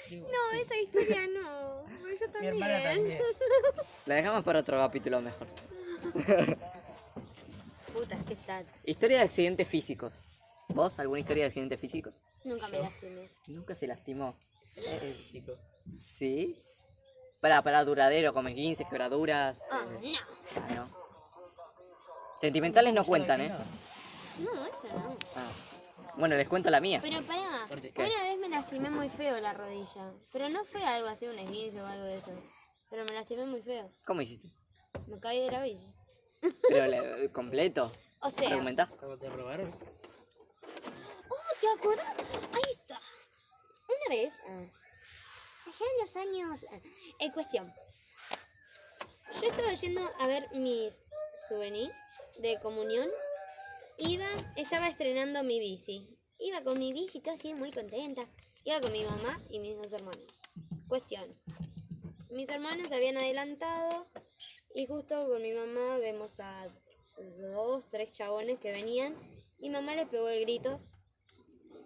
No, 0.10 0.60
esa 0.60 0.78
historia 0.78 1.28
no. 1.28 1.86
Yo 1.86 2.28
Mi 2.28 2.32
también. 2.34 2.54
hermana 2.56 2.84
también. 2.84 3.22
La 4.08 4.16
dejamos 4.16 4.44
para 4.44 4.62
otro 4.62 4.80
capítulo 4.80 5.22
mejor. 5.22 5.48
Puta, 7.94 8.18
qué 8.28 8.36
sad. 8.36 8.63
Historia 8.84 9.18
de 9.20 9.24
accidentes 9.25 9.68
físicos. 9.68 10.24
¿Vos 10.79 10.98
alguna 10.98 11.19
historia 11.19 11.43
de 11.43 11.48
accidentes 11.48 11.77
físicos? 11.77 12.13
Nunca 12.45 12.69
me 12.69 12.79
lastimé. 12.79 13.29
Nunca 13.48 13.75
se 13.75 13.86
lastimó. 13.86 14.33
Físico. 14.63 15.57
¿Sí? 15.93 16.63
Para, 17.41 17.62
para 17.62 17.83
duradero, 17.83 18.33
como 18.33 18.48
15 18.48 18.86
quebraduras. 18.86 19.62
Ah, 19.69 19.86
eh, 20.01 20.13
no. 20.13 20.19
ah, 20.55 20.74
no. 20.75 20.89
Sentimentales 22.39 22.93
no 22.93 23.03
cuentan, 23.03 23.41
¿eh? 23.41 23.50
No, 24.39 24.65
eso 24.67 24.88
no. 24.88 25.17
Ah. 25.36 25.51
Bueno, 26.15 26.38
les 26.38 26.48
cuento 26.48 26.69
la 26.69 26.79
mía. 26.79 27.00
Pero 27.01 27.21
pará, 27.24 27.65
una 27.69 28.24
vez 28.24 28.39
me 28.39 28.48
lastimé 28.48 28.89
muy 28.89 29.09
feo 29.09 29.38
la 29.41 29.51
rodilla. 29.51 30.13
Pero 30.31 30.48
no 30.48 30.63
fue 30.63 30.81
algo 30.81 31.09
así, 31.09 31.27
un 31.27 31.39
esguince 31.39 31.81
o 31.81 31.86
algo 31.86 32.05
de 32.05 32.15
eso. 32.19 32.31
Pero 32.89 33.03
me 33.03 33.15
lastimé 33.15 33.45
muy 33.45 33.62
feo. 33.62 33.91
¿Cómo 34.05 34.21
hiciste? 34.21 34.48
Me 35.07 35.19
caí 35.19 35.41
de 35.41 35.51
la 35.51 35.62
bici. 35.62 35.91
Pero 36.69 36.88
le- 36.88 37.29
completo. 37.33 37.91
O 38.21 38.31
sea. 38.31 38.88
¿Cómo 38.98 39.17
te 39.17 39.29
robaron? 39.29 39.99
¿Te 41.60 41.68
acordás? 41.68 42.16
Ahí 42.54 42.72
está. 42.72 43.00
Una 43.88 44.16
vez, 44.16 44.34
ah, 44.48 44.66
allá 45.66 45.86
en 45.94 46.01
los 46.01 46.16
años. 46.16 46.66
ah, 46.72 46.80
en 47.20 47.32
cuestión. 47.32 47.74
Yo 49.42 49.50
estaba 49.50 49.74
yendo 49.74 50.12
a 50.20 50.28
ver 50.28 50.50
mis 50.54 51.06
souvenirs 51.48 51.94
de 52.39 52.60
comunión. 52.60 53.10
Iba, 53.98 54.28
estaba 54.56 54.88
estrenando 54.88 55.44
mi 55.44 55.60
bici. 55.60 56.08
Iba 56.39 56.63
con 56.63 56.80
mi 56.80 56.94
bici, 56.94 57.20
todo 57.20 57.36
así, 57.36 57.54
muy 57.54 57.72
contenta. 57.72 58.28
Iba 58.63 58.80
con 58.80 58.92
mi 58.92 59.04
mamá 59.04 59.39
y 59.50 59.60
mis 59.60 59.75
dos 59.78 59.92
hermanos. 59.92 60.25
Cuestión. 60.88 61.38
Mis 62.30 62.50
hermanos 62.50 62.89
se 62.89 62.96
habían 62.96 63.18
adelantado 63.18 64.08
y 64.74 64.86
justo 64.86 65.28
con 65.28 65.42
mi 65.42 65.51
mamá 65.51 65.98
vemos 65.98 66.39
a 66.39 66.68
dos, 67.51 67.84
tres 67.89 68.13
chabones 68.13 68.60
que 68.60 68.72
venían 68.72 69.16
y 69.58 69.70
mamá 69.70 69.96
les 69.96 70.08
pegó 70.08 70.30
el 70.30 70.42
grito 70.42 70.80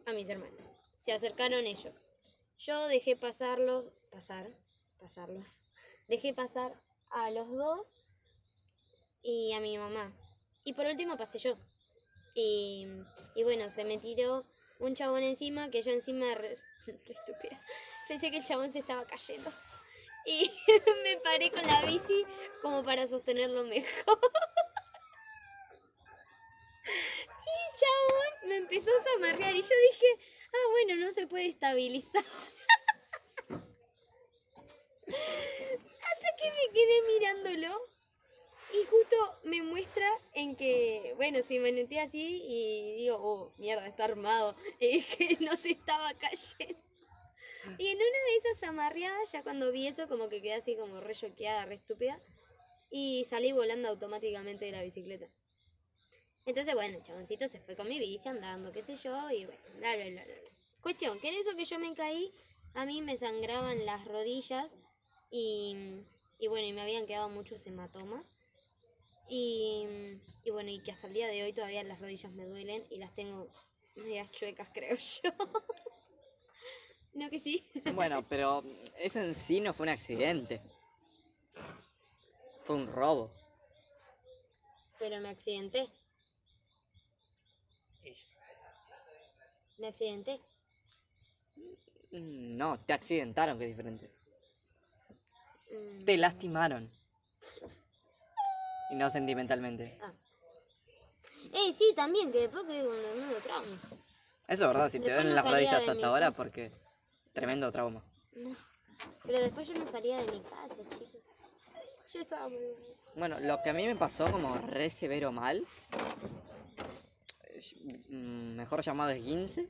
a 0.06 0.14
mis 0.14 0.30
hermanos. 0.30 0.60
Se 1.00 1.12
acercaron 1.12 1.66
ellos. 1.66 1.94
Yo 2.60 2.88
dejé 2.88 3.16
pasarlos, 3.16 3.86
pasar, 4.12 4.50
pasarlos. 5.00 5.60
Dejé 6.08 6.34
pasar 6.34 6.74
a 7.12 7.32
los 7.32 7.50
dos 7.50 7.96
y 9.22 9.54
a 9.54 9.60
mi 9.60 9.78
mamá. 9.78 10.12
Y 10.64 10.74
por 10.74 10.86
último 10.86 11.18
pasé 11.18 11.40
yo. 11.40 11.58
Y, 12.36 12.88
y 13.36 13.44
bueno, 13.44 13.70
se 13.70 13.86
me 13.86 13.98
tiró 13.98 14.46
un 14.80 14.96
chabón 14.96 15.24
encima 15.24 15.70
que 15.70 15.82
yo 15.82 15.92
encima 15.92 16.34
re, 16.36 16.58
estúpida. 16.88 17.62
Pensé 18.08 18.32
que 18.32 18.38
el 18.38 18.46
chabón 18.46 18.72
se 18.72 18.80
estaba 18.80 19.06
cayendo. 19.06 19.52
Y 20.26 20.52
me 21.04 21.18
paré 21.18 21.52
con 21.52 21.66
la 21.66 21.84
bici 21.84 22.26
como 22.62 22.84
para 22.84 23.08
sostenerlo 23.08 23.64
mejor. 23.64 24.20
Chabón 27.76 28.50
me 28.50 28.58
empezó 28.58 28.92
a 28.92 29.04
zamarrear 29.04 29.56
y 29.56 29.62
yo 29.62 29.76
dije, 29.92 30.08
ah, 30.54 30.68
bueno, 30.72 30.96
no 31.06 31.14
se 31.14 31.28
puede 31.28 31.48
estabilizar. 31.48 32.24
Hasta 35.08 36.28
que 36.38 36.52
me 36.52 36.74
quedé 36.74 37.02
mirándolo 37.08 37.94
y 38.74 38.86
justo 38.86 39.16
me 39.44 39.62
muestra 39.62 40.08
en 40.34 40.56
que, 40.56 41.14
bueno, 41.16 41.40
si 41.44 41.60
me 41.60 41.72
noté 41.72 42.00
así 42.00 42.42
y 42.44 42.96
digo, 42.96 43.18
oh, 43.20 43.54
mierda, 43.58 43.88
está 43.88 44.06
armado, 44.06 44.56
y 44.80 45.04
que 45.04 45.38
no 45.42 45.56
se 45.58 45.72
estaba 45.72 46.14
cayendo. 46.16 46.82
Y 47.78 47.88
en 47.88 47.98
una 47.98 48.04
de 48.04 48.36
esas 48.38 48.64
amarreadas, 48.64 49.32
ya 49.32 49.44
cuando 49.44 49.72
vi 49.72 49.88
eso, 49.88 50.08
como 50.08 50.28
que 50.28 50.42
quedé 50.42 50.56
así 50.56 50.76
como 50.76 51.00
re 51.00 51.16
choqueada, 51.16 51.66
re 51.66 51.76
estúpida, 51.76 52.20
y 52.90 53.26
salí 53.26 53.52
volando 53.52 53.90
automáticamente 53.90 54.66
de 54.66 54.72
la 54.72 54.82
bicicleta. 54.82 55.30
Entonces, 56.46 56.74
bueno, 56.74 56.98
el 56.98 57.04
chaboncito 57.04 57.48
se 57.48 57.60
fue 57.60 57.76
con 57.76 57.88
mi 57.88 58.00
bici 58.00 58.28
andando, 58.28 58.72
qué 58.72 58.82
sé 58.82 58.96
yo, 58.96 59.32
y 59.32 59.46
bueno, 59.46 59.62
bla, 59.78 59.96
bla, 59.96 60.10
bla, 60.10 60.24
bla. 60.26 60.36
Cuestión, 60.82 61.20
que 61.20 61.30
en 61.30 61.36
eso 61.36 61.56
que 61.56 61.64
yo 61.64 61.80
me 61.80 61.94
caí, 61.94 62.34
a 62.74 62.86
mí 62.86 63.02
me 63.02 63.18
sangraban 63.18 63.86
las 63.86 64.06
rodillas 64.06 64.76
y, 65.32 66.04
y 66.40 66.48
bueno, 66.48 66.68
y 66.68 66.74
me 66.74 66.82
habían 66.82 67.06
quedado 67.06 67.30
muchos 67.30 67.66
hematomas. 67.66 68.34
Y, 69.30 69.88
y 70.44 70.52
bueno, 70.52 70.70
y 70.70 70.80
que 70.80 70.92
hasta 70.92 71.08
el 71.08 71.14
día 71.14 71.28
de 71.28 71.44
hoy 71.44 71.54
todavía 71.54 71.82
las 71.84 72.02
rodillas 72.02 72.34
me 72.34 72.46
duelen 72.46 72.86
y 72.90 72.98
las 72.98 73.16
tengo 73.16 73.48
medias 73.96 74.30
chuecas, 74.32 74.70
creo 74.74 74.98
yo. 74.98 75.32
¿No 77.14 77.30
que 77.30 77.40
sí? 77.40 77.66
Bueno, 77.94 78.28
pero 78.28 78.64
eso 78.98 79.20
en 79.20 79.36
sí 79.36 79.62
no 79.62 79.74
fue 79.74 79.86
un 79.86 79.90
accidente. 79.90 80.62
Fue 82.64 82.76
un 82.76 82.88
robo. 82.88 83.32
Pero 85.00 85.22
me 85.22 85.30
accidenté. 85.30 85.88
Me 89.84 89.90
accidenté. 89.90 90.40
Mm, 92.12 92.56
No, 92.56 92.80
te 92.80 92.94
accidentaron, 92.94 93.58
que 93.60 93.66
es 93.66 93.72
diferente. 93.72 94.10
Mm, 95.70 96.06
Te 96.06 96.16
lastimaron. 96.16 96.90
Y 98.92 98.96
no 98.96 99.10
sentimentalmente. 99.10 100.00
ah. 100.02 100.14
Eh, 101.52 101.74
sí, 101.74 101.92
también, 101.94 102.32
que 102.32 102.40
después 102.48 102.64
con 102.64 102.72
el 102.74 102.86
nuevo 102.86 103.36
trauma. 103.44 103.78
Eso 104.48 104.64
es 104.64 104.70
verdad, 104.70 104.88
si 104.88 105.02
te 105.02 105.12
duelen 105.12 105.30
no 105.32 105.36
las 105.36 105.52
rodillas 105.52 105.90
hasta 105.90 106.08
ahora, 106.08 106.28
casa. 106.28 106.38
porque 106.38 106.72
tremendo 107.34 107.70
trauma. 107.70 108.02
Pero 109.26 109.40
después 109.42 109.68
yo 109.68 109.74
no 109.74 109.86
salía 109.86 110.20
de 110.24 110.32
mi 110.32 110.40
casa, 110.44 110.78
chicos. 110.88 111.22
Yo 112.14 112.22
estaba 112.22 112.48
muy 112.48 112.58
buena. 112.58 112.78
Bueno, 113.16 113.40
lo 113.42 113.62
que 113.62 113.70
a 113.70 113.74
mí 113.74 113.86
me 113.86 113.98
pasó 113.98 114.32
como 114.32 114.56
re 114.60 114.90
severo 114.90 115.34
mal, 115.34 115.66
mejor 118.10 118.82
llamado 118.82 119.12
esguince, 119.12 119.70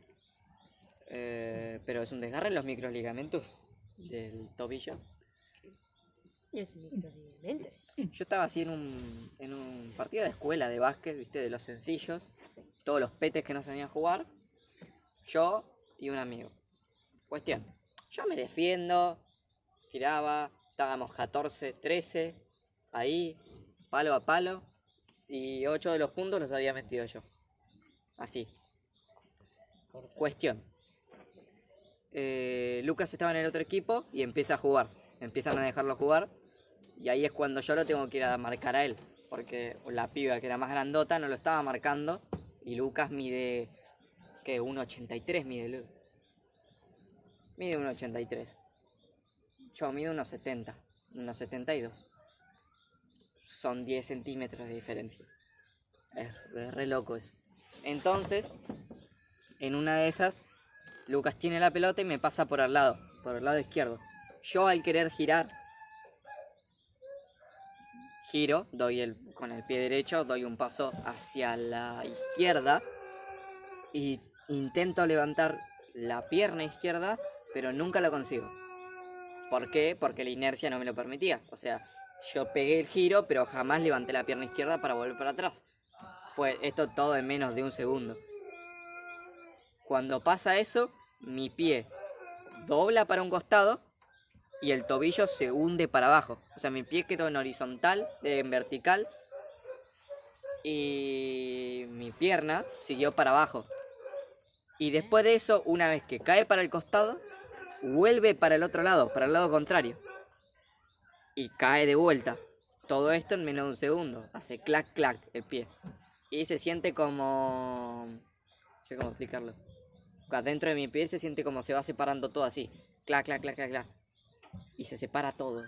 eh, 1.07 1.79
pero 1.85 2.01
es 2.01 2.11
un 2.11 2.21
desgarre 2.21 2.47
en 2.47 2.55
los 2.55 2.65
microligamentos 2.65 3.59
del 3.97 4.49
tobillo. 4.55 4.99
Microligamentos. 6.51 7.73
Yo 7.97 8.23
estaba 8.23 8.43
así 8.45 8.61
en 8.61 8.69
un, 8.69 9.31
en 9.39 9.53
un 9.53 9.93
partido 9.95 10.23
de 10.23 10.29
escuela 10.29 10.69
de 10.69 10.79
básquet, 10.79 11.17
viste, 11.17 11.39
de 11.39 11.49
los 11.49 11.61
sencillos, 11.61 12.23
todos 12.83 12.99
los 12.99 13.11
petes 13.11 13.43
que 13.43 13.53
no 13.53 13.63
sabían 13.63 13.89
jugar, 13.89 14.25
yo 15.25 15.63
y 15.99 16.09
un 16.09 16.17
amigo. 16.17 16.51
Cuestión, 17.27 17.65
yo 18.09 18.25
me 18.27 18.35
defiendo, 18.35 19.17
tiraba, 19.89 20.51
estábamos 20.69 21.13
14, 21.13 21.73
13, 21.73 22.35
ahí, 22.91 23.37
palo 23.89 24.13
a 24.13 24.25
palo, 24.25 24.63
y 25.27 25.65
8 25.65 25.91
de 25.91 25.99
los 25.99 26.11
puntos 26.11 26.39
los 26.39 26.51
había 26.51 26.73
metido 26.73 27.05
yo. 27.05 27.23
Así. 28.17 28.47
Cuestión. 30.15 30.63
Eh, 32.11 32.81
Lucas 32.83 33.11
estaba 33.13 33.31
en 33.31 33.37
el 33.37 33.45
otro 33.45 33.61
equipo 33.61 34.05
y 34.11 34.21
empieza 34.21 34.55
a 34.55 34.57
jugar. 34.57 34.89
Empiezan 35.19 35.57
a 35.57 35.63
dejarlo 35.63 35.95
jugar. 35.95 36.29
Y 36.97 37.09
ahí 37.09 37.25
es 37.25 37.31
cuando 37.31 37.61
yo 37.61 37.75
lo 37.75 37.85
tengo 37.85 38.07
que 38.09 38.17
ir 38.17 38.23
a 38.23 38.37
marcar 38.37 38.75
a 38.75 38.85
él. 38.85 38.95
Porque 39.29 39.77
la 39.87 40.11
piba 40.11 40.39
que 40.39 40.45
era 40.45 40.57
más 40.57 40.69
grandota 40.69 41.17
no 41.19 41.27
lo 41.27 41.35
estaba 41.35 41.61
marcando. 41.63 42.21
Y 42.63 42.75
Lucas 42.75 43.09
mide. 43.09 43.69
¿Qué? 44.43 44.61
1,83 44.61 45.45
mide 45.45 45.83
Mide 47.57 47.77
1,83. 47.77 48.47
Yo 49.73 49.91
mido 49.91 50.13
1,70. 50.13 50.73
1,72. 51.15 51.91
Son 53.47 53.85
10 53.85 54.05
centímetros 54.05 54.67
de 54.67 54.73
diferencia. 54.73 55.25
Es 56.15 56.31
re- 56.51 56.71
re 56.71 56.85
loco 56.85 57.15
eso. 57.15 57.33
Entonces, 57.83 58.51
en 59.59 59.75
una 59.75 59.97
de 59.97 60.07
esas, 60.07 60.45
Lucas 61.07 61.37
tiene 61.37 61.59
la 61.59 61.71
pelota 61.71 62.01
y 62.01 62.05
me 62.05 62.19
pasa 62.19 62.45
por 62.45 62.61
al 62.61 62.73
lado. 62.73 62.97
por 63.23 63.35
el 63.35 63.45
lado 63.45 63.59
izquierdo. 63.59 63.99
Yo 64.41 64.67
al 64.67 64.83
querer 64.83 65.09
girar, 65.09 65.49
giro, 68.29 68.67
doy 68.71 68.99
el, 68.99 69.17
con 69.33 69.51
el 69.51 69.65
pie 69.65 69.79
derecho, 69.79 70.25
doy 70.25 70.43
un 70.43 70.57
paso 70.57 70.91
hacia 71.05 71.55
la 71.55 72.03
izquierda 72.05 72.81
y 73.93 74.19
intento 74.49 75.05
levantar 75.05 75.61
la 75.93 76.27
pierna 76.27 76.63
izquierda, 76.63 77.17
pero 77.53 77.71
nunca 77.71 78.01
lo 78.01 78.11
consigo. 78.11 78.51
¿Por 79.49 79.71
qué? 79.71 79.95
Porque 79.97 80.23
la 80.23 80.31
inercia 80.31 80.69
no 80.69 80.79
me 80.79 80.85
lo 80.85 80.95
permitía. 80.95 81.39
O 81.51 81.55
sea, 81.55 81.87
yo 82.33 82.51
pegué 82.51 82.79
el 82.79 82.87
giro, 82.87 83.27
pero 83.27 83.45
jamás 83.45 83.81
levanté 83.81 84.11
la 84.11 84.25
pierna 84.25 84.45
izquierda 84.45 84.81
para 84.81 84.95
volver 84.95 85.17
para 85.17 85.29
atrás. 85.29 85.63
Fue 86.35 86.57
esto 86.61 86.89
todo 86.89 87.15
en 87.15 87.27
menos 87.27 87.55
de 87.55 87.63
un 87.63 87.71
segundo. 87.71 88.17
Cuando 89.85 90.19
pasa 90.19 90.57
eso, 90.57 90.91
mi 91.19 91.49
pie 91.49 91.85
dobla 92.65 93.05
para 93.05 93.21
un 93.21 93.29
costado 93.29 93.79
y 94.61 94.71
el 94.71 94.85
tobillo 94.85 95.27
se 95.27 95.51
hunde 95.51 95.87
para 95.87 96.07
abajo. 96.07 96.39
O 96.55 96.59
sea, 96.59 96.71
mi 96.71 96.83
pie 96.83 97.03
quedó 97.03 97.27
en 97.27 97.35
horizontal, 97.35 98.07
en 98.23 98.49
vertical 98.49 99.07
y 100.63 101.85
mi 101.89 102.11
pierna 102.11 102.65
siguió 102.79 103.11
para 103.11 103.31
abajo. 103.31 103.65
Y 104.79 104.91
después 104.91 105.23
de 105.23 105.35
eso, 105.35 105.61
una 105.65 105.87
vez 105.87 106.03
que 106.03 106.19
cae 106.19 106.45
para 106.45 106.61
el 106.61 106.69
costado, 106.69 107.19
vuelve 107.81 108.33
para 108.33 108.55
el 108.55 108.63
otro 108.63 108.81
lado, 108.81 109.13
para 109.13 109.25
el 109.25 109.33
lado 109.33 109.51
contrario. 109.51 109.97
Y 111.35 111.49
cae 111.49 111.85
de 111.85 111.95
vuelta. 111.95 112.37
Todo 112.87 113.11
esto 113.11 113.35
en 113.35 113.45
menos 113.45 113.65
de 113.65 113.71
un 113.71 113.77
segundo. 113.77 114.25
Hace 114.33 114.59
clac, 114.59 114.93
clac 114.93 115.19
el 115.33 115.43
pie. 115.43 115.67
Y 116.33 116.45
se 116.45 116.57
siente 116.57 116.95
como... 116.95 118.07
No 118.07 118.85
sé 118.85 118.95
cómo 118.95 119.09
explicarlo. 119.09 119.53
Dentro 120.43 120.69
de 120.69 120.75
mi 120.75 120.87
pie 120.87 121.07
se 121.07 121.19
siente 121.19 121.43
como 121.43 121.61
se 121.61 121.75
va 121.75 121.83
separando 121.83 122.31
todo 122.31 122.43
así. 122.43 122.71
Clac, 123.05 123.23
clac, 123.23 123.39
clac, 123.39 123.55
clac, 123.55 123.69
clac. 123.69 123.87
Y 124.75 124.85
se 124.85 124.97
separa 124.97 125.33
todo. 125.33 125.63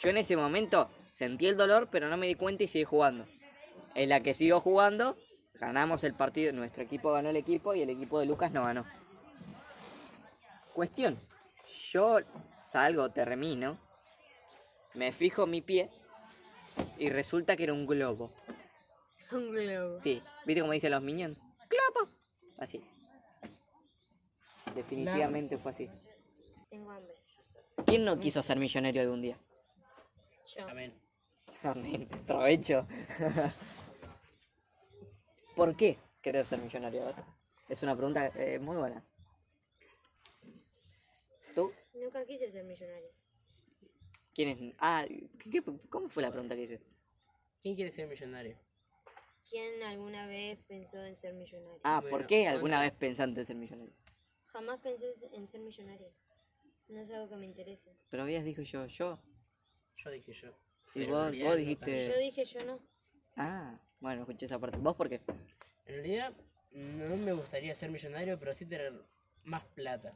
Yo 0.00 0.10
en 0.10 0.18
ese 0.18 0.36
momento 0.36 0.90
sentí 1.12 1.46
el 1.46 1.56
dolor, 1.56 1.88
pero 1.90 2.10
no 2.10 2.18
me 2.18 2.26
di 2.26 2.34
cuenta 2.34 2.64
y 2.64 2.68
seguí 2.68 2.84
jugando. 2.84 3.26
En 3.94 4.10
la 4.10 4.20
que 4.20 4.34
sigo 4.34 4.60
jugando, 4.60 5.16
ganamos 5.54 6.04
el 6.04 6.12
partido. 6.12 6.52
Nuestro 6.52 6.82
equipo 6.82 7.10
ganó 7.10 7.30
el 7.30 7.36
equipo 7.36 7.74
y 7.74 7.80
el 7.80 7.88
equipo 7.88 8.20
de 8.20 8.26
Lucas 8.26 8.52
no 8.52 8.62
ganó. 8.64 8.84
Cuestión. 10.74 11.18
Yo 11.90 12.18
salgo, 12.58 13.08
termino. 13.12 13.78
Me 14.92 15.10
fijo 15.10 15.46
mi 15.46 15.62
pie. 15.62 15.88
Y 16.98 17.08
resulta 17.08 17.56
que 17.56 17.62
era 17.62 17.72
un 17.72 17.86
globo. 17.86 18.30
Un 19.32 19.50
globo. 19.50 20.00
Sí, 20.02 20.22
¿viste 20.46 20.60
cómo 20.60 20.72
dicen 20.72 20.92
los 20.92 21.02
minions? 21.02 21.38
¡Globo! 21.68 22.10
Así. 22.58 22.80
Definitivamente 24.74 25.58
fue 25.58 25.70
así. 25.72 25.90
Tengo 26.70 26.90
hambre. 26.90 27.14
¿Quién 27.86 28.04
no 28.04 28.18
quiso 28.18 28.42
ser 28.42 28.58
millonario 28.58 29.02
algún 29.02 29.22
día? 29.22 29.38
Yo. 30.56 30.68
Amén. 30.68 30.94
Amén. 31.62 32.08
Provecho. 32.26 32.86
¿Por 35.56 35.76
qué 35.76 35.98
querer 36.22 36.44
ser 36.44 36.60
millonario? 36.60 37.02
A 37.02 37.06
ver. 37.06 37.14
Es 37.68 37.82
una 37.82 37.96
pregunta 37.96 38.26
eh, 38.36 38.58
muy 38.58 38.76
buena. 38.76 39.02
¿Tú? 41.54 41.72
Nunca 41.94 42.24
quise 42.26 42.50
ser 42.50 42.64
millonario. 42.64 43.08
¿Quién 44.34 44.48
es? 44.50 44.74
Ah, 44.78 45.04
¿qué- 45.08 45.50
qué- 45.50 45.62
cómo 45.88 46.08
fue 46.10 46.22
la 46.22 46.30
pregunta 46.30 46.54
que 46.54 46.62
hice? 46.62 46.80
¿Quién 47.62 47.74
quiere 47.74 47.90
ser 47.90 48.06
millonario? 48.08 48.56
¿Quién 49.48 49.82
alguna 49.84 50.26
vez 50.26 50.58
pensó 50.66 51.02
en 51.04 51.14
ser 51.14 51.34
millonario? 51.34 51.80
Ah, 51.84 52.00
¿por 52.00 52.10
Bueno, 52.10 52.26
qué 52.26 52.48
alguna 52.48 52.80
vez 52.80 52.92
pensaste 52.92 53.40
en 53.40 53.46
ser 53.46 53.56
millonario? 53.56 53.92
Jamás 54.46 54.80
pensé 54.80 55.12
en 55.32 55.46
ser 55.46 55.60
millonario. 55.60 56.12
No 56.88 57.00
es 57.00 57.10
algo 57.10 57.28
que 57.28 57.36
me 57.36 57.46
interese. 57.46 57.96
Pero 58.10 58.24
habías 58.24 58.44
dicho 58.44 58.62
yo, 58.62 58.86
yo. 58.86 59.18
Yo 59.96 60.10
dije 60.10 60.32
yo. 60.32 60.48
Y 60.94 61.00
Pero 61.00 61.12
vos, 61.12 61.26
vos 61.26 61.38
no 61.38 61.54
dijiste... 61.56 62.08
Yo 62.08 62.18
dije 62.18 62.44
yo 62.44 62.64
no. 62.64 62.80
Ah, 63.36 63.78
bueno, 64.00 64.22
escuché 64.22 64.46
esa 64.46 64.58
parte. 64.58 64.78
¿Vos 64.78 64.96
por 64.96 65.08
qué? 65.08 65.20
En 65.84 65.94
realidad, 65.94 66.32
no 66.70 67.16
me 67.16 67.32
gustaría 67.32 67.74
ser 67.74 67.90
millonario, 67.90 68.38
pero 68.38 68.54
sí 68.54 68.66
tener 68.66 68.92
más 69.44 69.64
plata. 69.64 70.12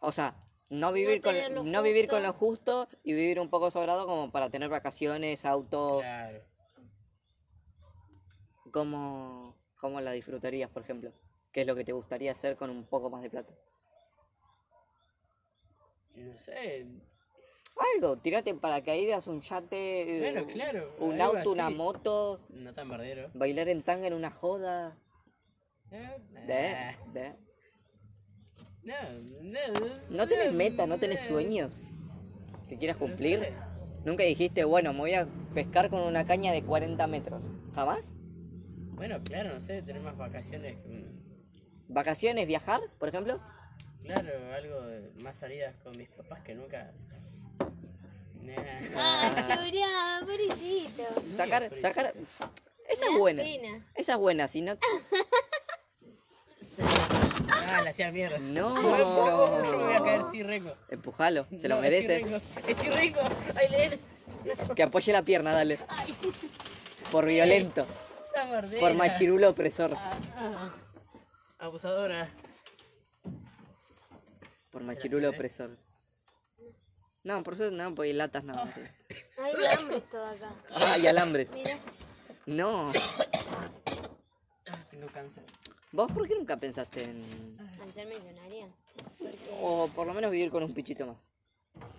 O 0.00 0.12
sea, 0.12 0.36
no 0.70 0.92
vivir, 0.92 1.20
con, 1.20 1.34
lo 1.54 1.64
no 1.64 1.82
vivir 1.82 2.08
con 2.08 2.22
justo. 2.22 2.26
lo 2.26 2.32
justo 2.32 2.88
y 3.02 3.12
vivir 3.12 3.40
un 3.40 3.48
poco 3.50 3.70
sobrado 3.70 4.06
como 4.06 4.30
para 4.30 4.50
tener 4.50 4.68
vacaciones, 4.68 5.44
auto. 5.44 5.98
Claro. 6.00 6.53
¿Cómo, 8.74 9.54
¿Cómo 9.78 10.00
la 10.00 10.10
disfrutarías, 10.10 10.68
por 10.68 10.82
ejemplo? 10.82 11.12
¿Qué 11.52 11.60
es 11.60 11.66
lo 11.68 11.76
que 11.76 11.84
te 11.84 11.92
gustaría 11.92 12.32
hacer 12.32 12.56
con 12.56 12.70
un 12.70 12.82
poco 12.82 13.08
más 13.08 13.22
de 13.22 13.30
plata? 13.30 13.54
No 16.16 16.36
sé. 16.36 16.84
Algo, 17.94 18.16
tirate 18.18 18.50
en 18.50 18.58
paracaídas, 18.58 19.28
un 19.28 19.40
yate, 19.42 20.18
Bueno, 20.18 20.40
eh, 20.40 20.46
claro, 20.52 20.92
un 20.98 21.20
auto, 21.20 21.52
una 21.52 21.70
moto, 21.70 22.40
No 22.48 22.74
tan 22.74 22.88
bardero. 22.88 23.30
bailar 23.34 23.68
en 23.68 23.82
tanga 23.82 24.08
en 24.08 24.12
una 24.14 24.32
joda. 24.32 24.96
Eh, 25.92 26.18
De, 26.44 26.68
ah, 26.68 26.96
de. 27.12 27.32
No, 28.82 28.94
no, 29.40 29.60
¿No 30.10 30.26
tenés 30.26 30.52
meta, 30.52 30.84
no 30.88 30.98
tenés 30.98 31.20
sueños 31.20 31.84
que 32.68 32.76
quieras 32.76 32.98
No 32.98 33.06
cumplir? 33.06 33.38
sé. 33.38 33.52
Nunca 34.04 34.24
dijiste, 34.24 34.64
bueno, 34.64 34.92
me 34.92 34.98
voy 34.98 35.14
a 35.14 35.28
pescar 35.54 35.90
con 35.90 36.00
una 36.02 36.26
caña 36.26 36.50
de 36.50 36.64
40 36.64 37.06
metros. 37.06 37.44
¿Jamás? 37.72 38.12
Bueno, 38.94 39.20
claro, 39.24 39.54
no 39.54 39.60
sé, 39.60 39.82
tener 39.82 40.02
más 40.02 40.16
vacaciones. 40.16 40.76
¿Vacaciones, 41.88 42.46
viajar, 42.46 42.80
por 42.98 43.08
ejemplo? 43.08 43.40
Claro, 44.02 44.30
algo 44.54 44.80
de 44.82 45.10
más 45.22 45.36
salidas 45.36 45.74
con 45.82 45.96
mis 45.96 46.08
papás 46.08 46.40
que 46.42 46.54
nunca. 46.54 46.92
Nah. 48.40 48.54
Ah, 48.96 49.32
llorá, 49.48 50.20
pobrecito. 50.20 51.02
Sacar, 51.32 51.70
sacar. 51.80 52.14
Esa 52.88 53.06
es 53.06 53.18
buena. 53.18 53.42
pena. 53.42 53.84
Esa 53.94 54.12
es 54.12 54.18
buena, 54.18 54.48
si 54.48 54.62
no. 54.62 54.76
Ah, 57.50 57.82
la 57.82 57.90
hacía 57.90 58.10
mierda. 58.10 58.38
No. 58.38 58.74
Yo 58.74 59.76
me 59.76 59.84
voy 59.84 59.92
a 59.92 59.98
caer, 59.98 60.20
estoy 60.20 60.42
rico. 60.44 60.74
Empujalo, 60.88 61.46
se 61.56 61.68
lo 61.68 61.76
No, 61.76 61.82
merece. 61.82 62.16
Estoy 62.16 62.30
rico, 62.32 62.42
estoy 62.68 62.90
rico. 62.90 63.20
Ay, 63.54 63.68
leer. 63.68 63.98
Que 64.74 64.82
apoye 64.82 65.12
la 65.12 65.22
pierna, 65.22 65.52
dale. 65.52 65.78
Por 67.10 67.26
violento. 67.26 67.86
Esa. 68.34 68.80
Por 68.80 68.94
machirulo 68.94 69.50
opresor. 69.50 69.92
Ah, 69.96 70.18
ah. 70.36 70.74
Abusadora. 71.58 72.28
Por 74.70 74.82
machirulo 74.82 75.30
opresor. 75.30 75.70
No, 77.22 77.42
por 77.42 77.54
eso 77.54 77.70
no, 77.70 77.94
porque 77.94 78.10
hay 78.10 78.14
latas 78.16 78.44
no. 78.44 78.54
Hay 79.38 79.52
hambre 79.78 80.00
todo 80.10 80.26
acá. 80.26 80.52
Hay 80.74 81.06
alambres. 81.06 81.50
Mira, 81.52 81.78
No. 82.46 82.92
Ah, 84.66 84.76
tengo 84.90 85.06
cáncer. 85.08 85.44
¿Vos 85.92 86.10
por 86.10 86.26
qué 86.26 86.34
nunca 86.34 86.56
pensaste 86.56 87.04
en. 87.04 87.56
al 87.80 87.92
ser 87.92 88.06
millonaria. 88.08 88.66
Porque 89.18 89.38
O 89.60 89.88
por 89.94 90.06
lo 90.06 90.12
menos 90.14 90.30
vivir 90.32 90.50
con 90.50 90.62
un 90.64 90.74
pichito 90.74 91.06
más? 91.06 91.16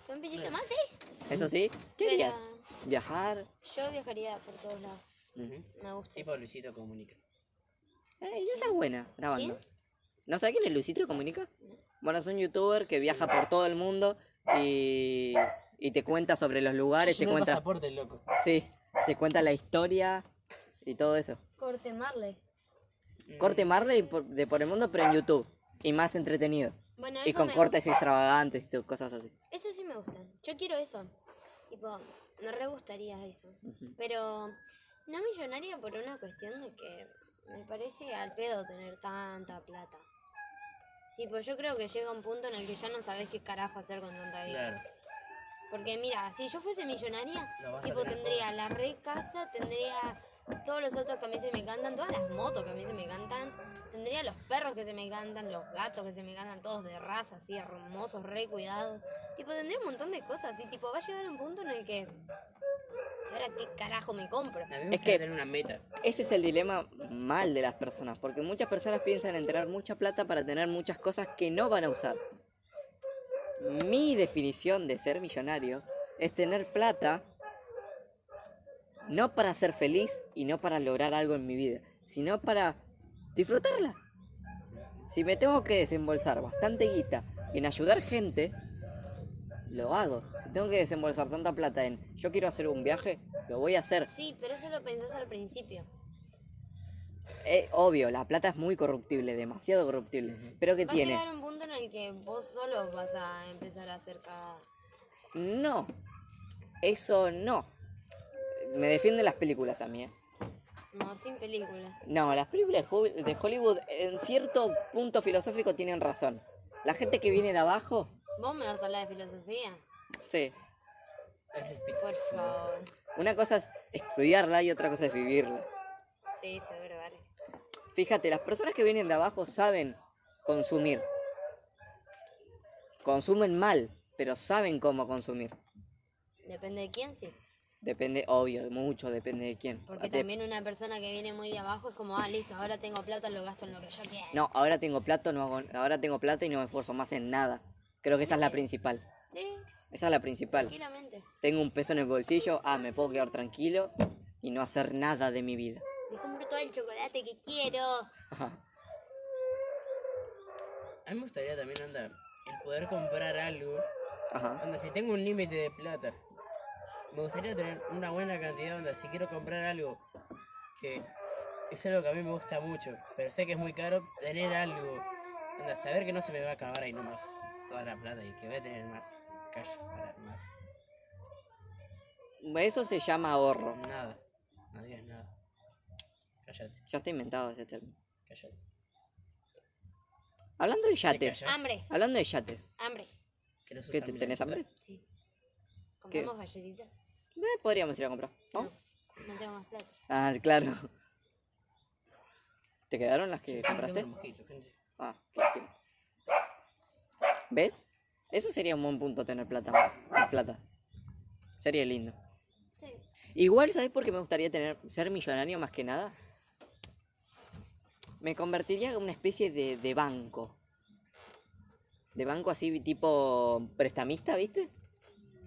un 0.09 0.21
pichito 0.21 0.49
más, 0.51 0.61
¿eh? 0.63 0.97
Eso 1.29 1.47
sí. 1.49 1.69
¿Qué 1.97 2.05
Pero- 2.05 2.11
harías? 2.11 2.33
¿Viajar? 2.85 3.45
Yo 3.75 3.89
viajaría 3.91 4.37
por 4.39 4.53
todos 4.55 4.79
lados. 4.81 4.99
Me 5.35 5.93
gusta. 5.93 6.13
Tipo 6.15 6.31
eso. 6.31 6.37
Luisito 6.37 6.73
comunica. 6.73 7.13
Eh, 8.21 8.45
esa 8.53 8.65
es 8.65 8.71
buena, 8.71 9.07
grabando. 9.17 9.57
¿Quién? 9.59 9.75
¿No 10.25 10.39
sabes 10.39 10.55
quién 10.55 10.65
es 10.67 10.73
Luisito 10.73 11.05
Comunica? 11.07 11.47
Bueno, 12.01 12.17
es 12.19 12.25
un 12.27 12.37
youtuber 12.37 12.87
que 12.87 12.99
viaja 12.99 13.27
por 13.27 13.47
todo 13.47 13.65
el 13.67 13.75
mundo 13.75 14.17
y, 14.57 15.35
y 15.77 15.91
te 15.91 16.03
cuenta 16.03 16.35
sobre 16.35 16.61
los 16.61 16.73
lugares, 16.73 17.17
te 17.17 17.27
cuenta. 17.27 17.51
pasaporte, 17.53 17.91
loco. 17.91 18.23
Sí, 18.43 18.67
te 19.05 19.15
cuenta 19.15 19.41
la 19.43 19.51
historia 19.53 20.23
y 20.85 20.95
todo 20.95 21.15
eso. 21.15 21.37
Corte 21.57 21.93
Marley. 21.93 22.35
Corte 23.37 23.65
Marley 23.65 24.01
por- 24.03 24.25
de 24.25 24.47
por 24.47 24.61
el 24.63 24.67
mundo, 24.69 24.91
pero 24.91 25.05
en 25.05 25.13
YouTube. 25.13 25.45
Y 25.83 25.93
más 25.93 26.15
entretenido. 26.15 26.73
Bueno, 26.97 27.19
Y 27.25 27.33
con 27.33 27.49
cortes 27.49 27.85
extravagantes 27.85 28.67
y 28.71 28.81
cosas 28.83 29.13
así. 29.13 29.31
Eso 29.51 29.71
sí 29.73 29.83
me 29.83 29.95
gusta. 29.95 30.13
Yo 30.43 30.55
quiero 30.57 30.75
eso. 30.77 31.05
Tipo, 31.69 31.99
me 32.41 32.51
re 32.51 32.67
gustaría 32.67 33.23
eso. 33.25 33.47
Pero 33.97 34.49
no 35.07 35.19
millonaria 35.21 35.77
por 35.77 35.93
una 35.93 36.17
cuestión 36.19 36.61
de 36.61 36.73
que 36.75 37.07
me 37.49 37.65
parece 37.65 38.13
al 38.13 38.33
pedo 38.33 38.65
tener 38.65 38.99
tanta 39.01 39.59
plata. 39.61 39.97
Tipo, 41.15 41.39
yo 41.39 41.55
creo 41.55 41.77
que 41.77 41.87
llega 41.87 42.11
un 42.11 42.21
punto 42.21 42.47
en 42.47 42.55
el 42.55 42.67
que 42.67 42.75
ya 42.75 42.89
no 42.89 43.01
sabes 43.01 43.29
qué 43.29 43.41
carajo 43.41 43.79
hacer 43.79 44.01
con 44.01 44.09
tanta 44.09 44.45
guita. 44.45 44.69
Claro. 44.69 44.89
Porque 45.71 45.97
mira, 45.97 46.31
si 46.33 46.47
yo 46.47 46.59
fuese 46.61 46.85
millonaria, 46.85 47.49
tipo 47.83 48.03
tendría 48.03 48.51
la 48.51 48.69
re 48.69 48.97
casa, 49.01 49.49
tendría 49.51 50.21
todos 50.65 50.81
los 50.81 50.93
autos 50.93 51.17
que 51.17 51.25
a 51.25 51.29
mí 51.29 51.39
se 51.39 51.51
me 51.51 51.59
encantan, 51.59 51.95
todas 51.95 52.11
las 52.11 52.29
motos 52.31 52.63
que 52.63 52.69
a 52.69 52.73
mí 52.73 52.83
se 52.83 52.93
me 52.93 53.03
encantan, 53.03 53.51
tendría 53.91 54.23
los 54.23 54.35
perros 54.47 54.73
que 54.73 54.85
se 54.85 54.93
me 54.93 55.05
encantan, 55.05 55.51
los 55.51 55.65
gatos 55.71 56.03
que 56.03 56.11
se 56.11 56.21
me 56.21 56.33
encantan, 56.33 56.61
todos 56.61 56.83
de 56.83 56.99
raza, 56.99 57.37
así 57.37 57.57
hermosos, 57.57 58.23
re 58.23 58.47
cuidados. 58.47 59.01
Tipo, 59.37 59.51
tendría 59.51 59.79
un 59.79 59.85
montón 59.85 60.11
de 60.11 60.21
cosas 60.21 60.59
y 60.59 60.67
tipo 60.67 60.91
va 60.91 60.99
a 60.99 61.01
llegar 61.01 61.27
un 61.29 61.37
punto 61.37 61.61
en 61.61 61.69
el 61.69 61.85
que 61.85 62.07
ahora 63.35 63.53
qué 63.57 63.67
carajo 63.77 64.13
me 64.13 64.27
compro. 64.29 64.63
A 64.63 64.79
mí 64.79 64.85
me 64.85 64.95
Es 64.95 65.01
que- 65.01 65.17
tener 65.19 65.31
una 65.31 65.45
meta. 65.45 65.79
Ese 66.03 66.21
es 66.23 66.31
el 66.31 66.41
dilema 66.41 66.87
mal 67.09 67.53
de 67.53 67.61
las 67.61 67.73
personas, 67.75 68.17
porque 68.17 68.41
muchas 68.41 68.67
personas 68.69 69.01
piensan 69.01 69.35
en 69.35 69.45
tener 69.45 69.67
mucha 69.67 69.95
plata 69.95 70.25
para 70.25 70.45
tener 70.45 70.67
muchas 70.67 70.97
cosas 70.97 71.27
que 71.37 71.51
no 71.51 71.69
van 71.69 71.83
a 71.83 71.89
usar. 71.89 72.15
mi 73.81 74.15
definición 74.15 74.87
de 74.87 74.99
ser 74.99 75.21
millonario 75.21 75.81
es 76.19 76.33
tener 76.33 76.71
plata 76.71 77.23
no 79.07 79.33
para 79.33 79.53
ser 79.55 79.73
feliz 79.73 80.23
y 80.35 80.45
no 80.45 80.59
para 80.61 80.77
lograr 80.79 81.13
algo 81.15 81.33
en 81.35 81.47
mi 81.47 81.55
vida, 81.55 81.79
sino 82.05 82.39
para 82.39 82.75
disfrutarla. 83.33 83.95
Si 85.07 85.23
me 85.23 85.35
tengo 85.35 85.63
que 85.63 85.77
desembolsar 85.79 86.41
bastante 86.41 86.93
guita 86.93 87.23
en 87.53 87.65
ayudar 87.65 88.01
gente, 88.01 88.51
lo 89.75 89.93
hago. 89.93 90.23
Si 90.43 90.49
tengo 90.51 90.69
que 90.69 90.77
desembolsar 90.77 91.29
tanta 91.29 91.53
plata 91.53 91.85
en 91.85 91.99
yo 92.15 92.31
quiero 92.31 92.47
hacer 92.47 92.67
un 92.67 92.83
viaje, 92.83 93.19
lo 93.49 93.59
voy 93.59 93.75
a 93.75 93.79
hacer. 93.81 94.09
Sí, 94.09 94.37
pero 94.41 94.53
eso 94.53 94.69
lo 94.69 94.81
pensás 94.83 95.11
al 95.11 95.27
principio. 95.27 95.83
Eh, 97.45 97.69
obvio, 97.71 98.09
la 98.09 98.25
plata 98.27 98.47
es 98.49 98.55
muy 98.55 98.75
corruptible, 98.75 99.35
demasiado 99.35 99.85
corruptible. 99.85 100.55
Pero 100.59 100.75
¿qué 100.75 100.85
Va 100.85 100.93
tiene? 100.93 101.15
a 101.15 101.19
llegar 101.19 101.35
un 101.35 101.41
punto 101.41 101.65
en 101.65 101.71
el 101.71 101.91
que 101.91 102.11
vos 102.11 102.45
solo 102.47 102.91
vas 102.91 103.13
a 103.13 103.49
empezar 103.51 103.87
a 103.89 103.95
hacer 103.95 104.17
cagada. 104.21 104.57
No, 105.35 105.85
eso 106.81 107.29
no. 107.31 107.65
Me 108.75 108.87
defienden 108.87 109.25
las 109.25 109.35
películas 109.35 109.81
a 109.81 109.87
mí. 109.87 110.03
¿eh? 110.03 110.09
No, 110.93 111.13
sin 111.15 111.35
películas. 111.35 111.93
No, 112.07 112.33
las 112.33 112.47
películas 112.47 112.85
de 112.89 113.37
Hollywood 113.39 113.77
en 113.89 114.17
cierto 114.17 114.71
punto 114.93 115.21
filosófico 115.21 115.75
tienen 115.75 116.01
razón. 116.01 116.41
La 116.83 116.93
gente 116.93 117.19
que 117.19 117.31
viene 117.31 117.51
de 117.53 117.59
abajo, 117.59 118.09
¿Vos 118.39 118.55
me 118.55 118.65
vas 118.65 118.81
a 118.81 118.85
hablar 118.85 119.07
de 119.07 119.15
filosofía? 119.15 119.71
sí. 120.27 120.51
Por 122.01 122.13
favor. 122.31 122.81
Una 123.15 123.33
cosa 123.33 123.55
es 123.55 123.69
estudiarla 123.93 124.61
y 124.61 124.71
otra 124.71 124.89
cosa 124.89 125.05
es 125.05 125.13
vivirla. 125.13 125.65
Sí, 126.41 126.59
seguro, 126.59 126.95
dale. 126.97 127.17
Fíjate, 127.95 128.29
las 128.29 128.41
personas 128.41 128.73
que 128.73 128.83
vienen 128.83 129.07
de 129.07 129.13
abajo 129.13 129.45
saben 129.45 129.95
consumir. 130.45 131.01
Consumen 133.03 133.57
mal, 133.57 133.89
pero 134.17 134.35
saben 134.35 134.81
cómo 134.81 135.07
consumir. 135.07 135.51
Depende 136.45 136.81
de 136.81 136.91
quién, 136.91 137.15
sí. 137.15 137.31
Depende, 137.79 138.25
obvio, 138.27 138.69
mucho 138.69 139.09
depende 139.09 139.45
de 139.45 139.55
quién. 139.55 139.79
Porque 139.85 140.09
Dep- 140.09 140.17
también 140.19 140.41
una 140.41 140.61
persona 140.61 140.99
que 140.99 141.11
viene 141.11 141.31
muy 141.31 141.51
de 141.51 141.59
abajo 141.59 141.89
es 141.89 141.95
como, 141.95 142.17
ah, 142.17 142.27
listo, 142.27 142.53
ahora 142.55 142.77
tengo 142.79 143.01
plata, 143.03 143.29
lo 143.29 143.43
gasto 143.43 143.65
en 143.65 143.73
lo 143.73 143.79
que 143.79 143.89
yo 143.89 144.03
quiera. 144.03 144.25
No, 144.33 144.49
ahora 144.53 144.77
tengo 144.77 144.99
plata, 145.01 145.31
no 145.31 145.43
hago, 145.43 145.61
ahora 145.77 146.01
tengo 146.01 146.19
plata 146.19 146.43
y 146.45 146.49
no 146.49 146.59
me 146.59 146.65
esfuerzo 146.65 146.93
más 146.93 147.11
en 147.13 147.29
nada. 147.29 147.61
Creo 148.05 148.19
que 148.19 148.25
esa 148.25 148.35
es 148.35 148.41
la 148.41 148.51
principal. 148.51 149.01
Sí, 149.31 149.57
Esa 149.91 150.05
es 150.05 150.11
la 150.11 150.19
principal. 150.19 150.67
tranquilamente. 150.67 151.23
Tengo 151.41 151.59
un 151.59 151.71
peso 151.71 151.91
en 151.93 151.97
el 151.97 152.05
bolsillo, 152.05 152.61
ah, 152.63 152.77
me 152.77 152.93
puedo 152.93 153.09
quedar 153.09 153.31
tranquilo 153.31 153.89
y 154.43 154.51
no 154.51 154.61
hacer 154.61 154.93
nada 154.93 155.31
de 155.31 155.41
mi 155.41 155.55
vida. 155.55 155.81
Me 156.11 156.19
compro 156.19 156.45
todo 156.45 156.59
el 156.59 156.71
chocolate 156.71 157.23
que 157.23 157.35
quiero. 157.43 157.81
A 158.29 158.51
mí 161.09 161.15
me 161.15 161.21
gustaría 161.21 161.57
también, 161.57 161.81
anda, 161.81 162.05
el 162.05 162.61
poder 162.63 162.87
comprar 162.89 163.39
algo. 163.39 163.75
Ajá. 164.33 164.61
Onda, 164.63 164.77
si 164.77 164.91
tengo 164.91 165.11
un 165.11 165.25
límite 165.25 165.55
de 165.55 165.71
plata, 165.71 166.13
me 167.11 167.23
gustaría 167.23 167.55
tener 167.55 167.81
una 167.89 168.11
buena 168.11 168.39
cantidad, 168.39 168.75
onda, 168.77 168.93
si 168.93 169.07
quiero 169.07 169.27
comprar 169.29 169.63
algo 169.63 169.97
que 170.79 171.01
es 171.71 171.83
algo 171.87 172.03
que 172.03 172.09
a 172.09 172.13
mí 172.13 172.21
me 172.21 172.33
gusta 172.33 172.59
mucho, 172.59 172.95
pero 173.17 173.31
sé 173.31 173.47
que 173.47 173.53
es 173.53 173.57
muy 173.57 173.73
caro, 173.73 174.07
tener 174.21 174.53
algo, 174.53 175.03
onda, 175.59 175.75
saber 175.75 176.05
que 176.05 176.13
no 176.13 176.21
se 176.21 176.31
me 176.33 176.41
va 176.41 176.51
a 176.51 176.53
acabar 176.53 176.83
ahí 176.83 176.93
nomás 176.93 177.19
toda 177.75 177.83
la 177.93 178.01
plata 178.01 178.23
y 178.23 178.31
que 178.39 178.47
voy 178.47 178.55
a 178.55 178.63
tener 178.63 178.85
más 178.85 179.17
cash 179.51 179.67
para 179.77 180.15
más. 180.19 180.41
Eso 182.63 182.85
se 182.85 182.99
llama 183.01 183.33
ahorro. 183.33 183.75
Nada, 183.89 184.17
no 184.73 184.81
digas 184.81 185.03
nada. 185.03 185.37
Cállate, 186.45 186.83
Ya 186.87 186.97
está 186.99 187.09
inventado 187.09 187.49
ese 187.51 187.65
término. 187.65 187.93
cállate. 188.27 188.57
Hablando 190.57 190.87
de 190.87 190.95
yates. 190.95 191.43
Hambre, 191.43 191.85
Hablando 191.89 192.17
de 192.17 192.23
yates. 192.23 192.73
hambre. 192.77 193.05
¿Que 193.65 193.75
no 193.75 193.81
¿Qué, 193.91 194.01
te-? 194.01 194.13
¿Tenés 194.13 194.39
hambre? 194.39 194.65
Sí. 194.79 195.03
¿Compramos 195.99 196.37
galletitas? 196.37 196.87
Eh, 197.35 197.59
podríamos 197.61 197.99
ir 197.99 198.05
a 198.05 198.09
comprar. 198.09 198.31
¿Vamos? 198.53 198.79
No 199.27 199.35
tengo 199.37 199.53
más 199.55 199.65
plata. 199.67 199.85
Ah, 200.07 200.33
claro. 200.41 200.73
¿Te 202.87 202.97
quedaron 202.99 203.29
las 203.31 203.41
que 203.41 203.61
compraste? 203.63 204.05
Ah, 204.97 205.13
qué 205.33 205.41
lástima. 205.41 205.77
¿Ves? 207.55 207.85
Eso 208.31 208.51
sería 208.51 208.75
un 208.75 208.83
buen 208.83 208.99
punto 208.99 209.25
tener 209.25 209.47
plata 209.47 209.71
más. 209.71 209.93
Plata. 210.29 210.59
Sería 211.57 211.85
lindo. 211.85 212.13
Sí. 212.77 212.87
Igual, 213.33 213.69
¿sabes 213.69 213.89
por 213.91 214.03
qué 214.03 214.11
me 214.11 214.19
gustaría 214.19 214.51
tener 214.51 214.77
ser 214.89 215.09
millonario 215.09 215.57
más 215.57 215.71
que 215.71 215.85
nada? 215.85 216.13
Me 218.19 218.35
convertiría 218.35 218.91
en 218.91 218.97
una 218.97 219.13
especie 219.13 219.51
de, 219.51 219.77
de 219.77 219.93
banco. 219.93 220.53
De 222.13 222.25
banco 222.25 222.51
así 222.51 222.77
tipo 222.81 223.69
prestamista, 223.77 224.35
¿viste? 224.35 224.69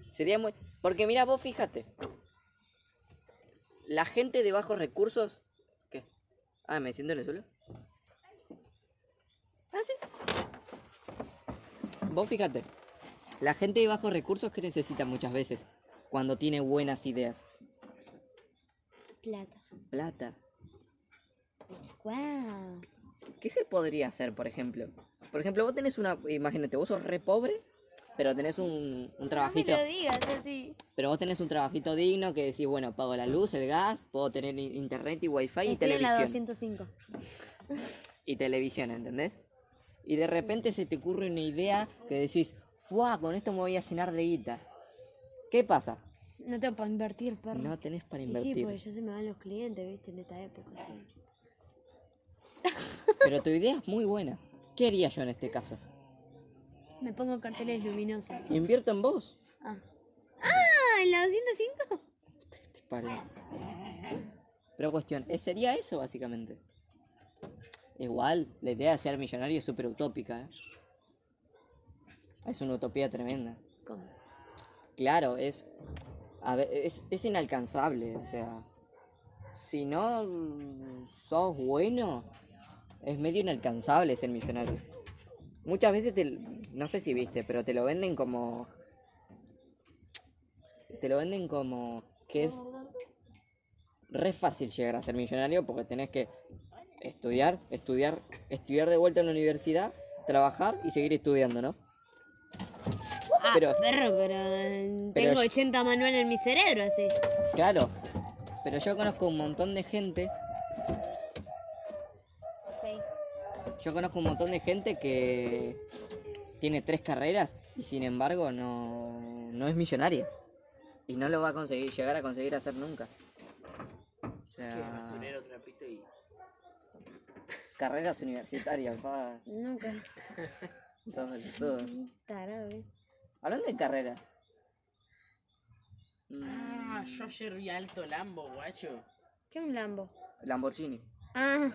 Sería 0.08 0.38
muy... 0.38 0.54
Porque 0.80 1.06
mira, 1.06 1.26
vos 1.26 1.42
fíjate. 1.42 1.84
La 3.86 4.06
gente 4.06 4.42
de 4.42 4.52
bajos 4.52 4.78
recursos... 4.78 5.42
¿Qué? 5.90 6.04
Ah, 6.66 6.80
¿me 6.80 6.94
siento 6.94 7.12
en 7.12 7.18
el 7.18 7.24
suelo? 7.26 7.44
Ah, 9.72 9.80
sí. 9.84 9.92
Vos 12.18 12.28
fíjate. 12.28 12.64
La 13.40 13.54
gente 13.54 13.78
de 13.78 13.86
bajos 13.86 14.12
recursos 14.12 14.50
que 14.50 14.60
necesita 14.60 15.04
muchas 15.04 15.32
veces 15.32 15.66
cuando 16.10 16.36
tiene 16.36 16.58
buenas 16.58 17.06
ideas. 17.06 17.46
Plata. 19.22 19.62
Plata. 19.88 20.34
Wow. 22.02 22.80
¿Qué 23.38 23.48
se 23.48 23.64
podría 23.64 24.08
hacer, 24.08 24.34
por 24.34 24.48
ejemplo? 24.48 24.88
Por 25.30 25.40
ejemplo, 25.40 25.64
vos 25.64 25.76
tenés 25.76 25.96
una... 25.96 26.18
Imagínate, 26.28 26.76
vos 26.76 26.88
sos 26.88 27.04
re 27.04 27.20
pobre, 27.20 27.62
pero 28.16 28.34
tenés 28.34 28.58
un, 28.58 29.12
un 29.16 29.28
trabajito... 29.28 29.76
digas 29.84 30.18
así. 30.36 30.74
Pero 30.96 31.10
vos 31.10 31.20
tenés 31.20 31.40
un 31.40 31.46
trabajito 31.46 31.94
digno 31.94 32.34
que 32.34 32.46
decís, 32.46 32.66
bueno, 32.66 32.96
pago 32.96 33.14
la 33.14 33.28
luz, 33.28 33.54
el 33.54 33.68
gas, 33.68 34.04
puedo 34.10 34.32
tener 34.32 34.58
internet 34.58 35.22
y 35.22 35.28
wifi 35.28 35.60
y 35.60 35.72
Estoy 35.74 35.92
en 35.92 36.02
la 36.02 36.16
televisión. 36.16 36.46
205. 36.46 36.86
Y 38.26 38.34
televisión, 38.34 38.90
¿entendés? 38.90 39.38
Y 40.08 40.16
de 40.16 40.26
repente 40.26 40.72
se 40.72 40.86
te 40.86 40.96
ocurre 40.96 41.30
una 41.30 41.42
idea 41.42 41.86
que 42.08 42.18
decís, 42.18 42.56
¡fuah! 42.78 43.18
Con 43.18 43.34
esto 43.34 43.52
me 43.52 43.58
voy 43.58 43.76
a 43.76 43.80
llenar 43.80 44.10
de 44.10 44.22
guita. 44.22 44.58
¿Qué 45.50 45.64
pasa? 45.64 45.98
No 46.38 46.58
tengo 46.58 46.76
para 46.76 46.88
invertir, 46.88 47.36
perro. 47.36 47.58
No 47.58 47.78
tenés 47.78 48.04
para 48.04 48.22
y 48.22 48.24
sí, 48.24 48.30
invertir. 48.30 48.64
porque 48.64 48.78
ya 48.78 48.94
se 48.94 49.02
me 49.02 49.12
van 49.12 49.26
los 49.26 49.36
clientes, 49.36 49.86
viste, 49.86 50.10
en 50.10 50.18
esta 50.20 50.42
época. 50.42 50.70
Pero 53.20 53.42
tu 53.42 53.50
idea 53.50 53.76
es 53.76 53.86
muy 53.86 54.06
buena. 54.06 54.38
¿Qué 54.74 54.86
haría 54.86 55.10
yo 55.10 55.20
en 55.20 55.28
este 55.28 55.50
caso? 55.50 55.76
Me 57.02 57.12
pongo 57.12 57.38
carteles 57.38 57.84
luminosos. 57.84 58.50
Invierto 58.50 58.90
en 58.92 59.02
vos. 59.02 59.38
Ah. 59.60 59.76
¡Ah! 60.40 61.02
¿En 61.02 61.10
la 61.10 61.26
205? 61.26 62.00
Te. 62.48 62.58
Pero 64.78 64.90
cuestión, 64.90 65.26
¿eh, 65.28 65.38
¿sería 65.38 65.74
eso 65.74 65.98
básicamente? 65.98 66.56
Igual, 67.98 68.48
la 68.60 68.70
idea 68.70 68.92
de 68.92 68.98
ser 68.98 69.18
millonario 69.18 69.58
es 69.58 69.64
súper 69.64 69.86
utópica, 69.86 70.42
¿eh? 70.42 70.48
Es 72.46 72.60
una 72.60 72.74
utopía 72.74 73.10
tremenda. 73.10 73.58
¿Cómo? 73.84 74.04
Claro, 74.96 75.36
es, 75.36 75.66
a 76.40 76.56
ver, 76.56 76.68
es, 76.72 77.04
es 77.10 77.24
inalcanzable, 77.24 78.16
o 78.16 78.24
sea, 78.24 78.64
si 79.52 79.84
no 79.84 81.06
sos 81.06 81.56
bueno, 81.56 82.24
es 83.04 83.18
medio 83.18 83.40
inalcanzable 83.40 84.16
ser 84.16 84.30
millonario. 84.30 84.80
Muchas 85.64 85.92
veces 85.92 86.14
te, 86.14 86.38
no 86.72 86.88
sé 86.88 87.00
si 87.00 87.14
viste, 87.14 87.42
pero 87.42 87.64
te 87.64 87.74
lo 87.74 87.84
venden 87.84 88.16
como, 88.16 88.68
te 91.00 91.08
lo 91.08 91.18
venden 91.18 91.48
como 91.48 92.04
que 92.28 92.44
es 92.44 92.62
re 94.10 94.32
fácil 94.32 94.70
llegar 94.70 94.96
a 94.96 95.02
ser 95.02 95.14
millonario 95.14 95.66
porque 95.66 95.84
tenés 95.84 96.10
que 96.10 96.28
estudiar, 97.00 97.58
estudiar, 97.70 98.20
estudiar 98.50 98.88
de 98.90 98.96
vuelta 98.96 99.20
en 99.20 99.26
la 99.26 99.32
universidad, 99.32 99.92
trabajar 100.26 100.78
y 100.84 100.90
seguir 100.90 101.12
estudiando, 101.12 101.62
¿no? 101.62 101.74
Ah, 103.42 103.52
Pero- 103.54 103.72
perro, 103.80 104.10
pero, 104.18 104.34
eh, 104.34 105.10
Pero 105.14 105.28
tengo 105.28 105.42
es- 105.42 105.48
80 105.48 105.84
manuales 105.84 106.20
en 106.22 106.28
mi 106.28 106.36
cerebro, 106.38 106.82
así. 106.82 107.06
Claro, 107.54 107.88
pero 108.64 108.78
yo 108.78 108.96
conozco 108.96 109.26
un 109.28 109.36
montón 109.36 109.74
de 109.74 109.82
gente, 109.82 110.28
Sí. 112.82 112.98
yo 113.84 113.92
conozco 113.94 114.18
un 114.18 114.24
montón 114.24 114.50
de 114.50 114.60
gente 114.60 114.96
que 114.96 115.76
tiene 116.60 116.82
tres 116.82 117.00
carreras 117.00 117.54
y 117.76 117.84
sin 117.84 118.02
embargo 118.02 118.50
no, 118.52 119.20
no 119.52 119.68
es 119.68 119.74
millonaria. 119.74 120.28
Y 121.06 121.16
no 121.16 121.28
lo 121.30 121.40
va 121.40 121.48
a 121.50 121.52
conseguir, 121.54 121.90
llegar 121.90 122.16
a 122.16 122.22
conseguir 122.22 122.54
hacer 122.54 122.74
nunca. 122.74 123.08
O 124.22 124.28
Que 124.54 124.70
sea, 124.70 124.90
basurero, 124.92 125.42
trapito 125.42 125.86
y... 125.86 126.02
carreras 127.78 128.20
universitarias, 128.20 129.00
pa, 129.00 129.38
Nunca. 129.46 129.92
de 131.06 131.52
todo. 131.58 131.78
Tarado, 132.26 132.68
¿eh? 132.70 132.84
Hablando 133.40 133.64
de 133.66 133.76
carreras. 133.76 134.30
mm, 136.28 136.42
Ah, 136.44 137.04
yo 137.06 137.24
ayer 137.24 137.54
vi 137.54 137.70
alto 137.70 138.04
Lambo, 138.04 138.52
guacho. 138.54 139.02
¿Qué 139.50 139.58
es 139.60 139.64
un 139.64 139.74
Lambo? 139.74 140.10
Lamborghini. 140.42 141.00
Ah, 141.34 141.68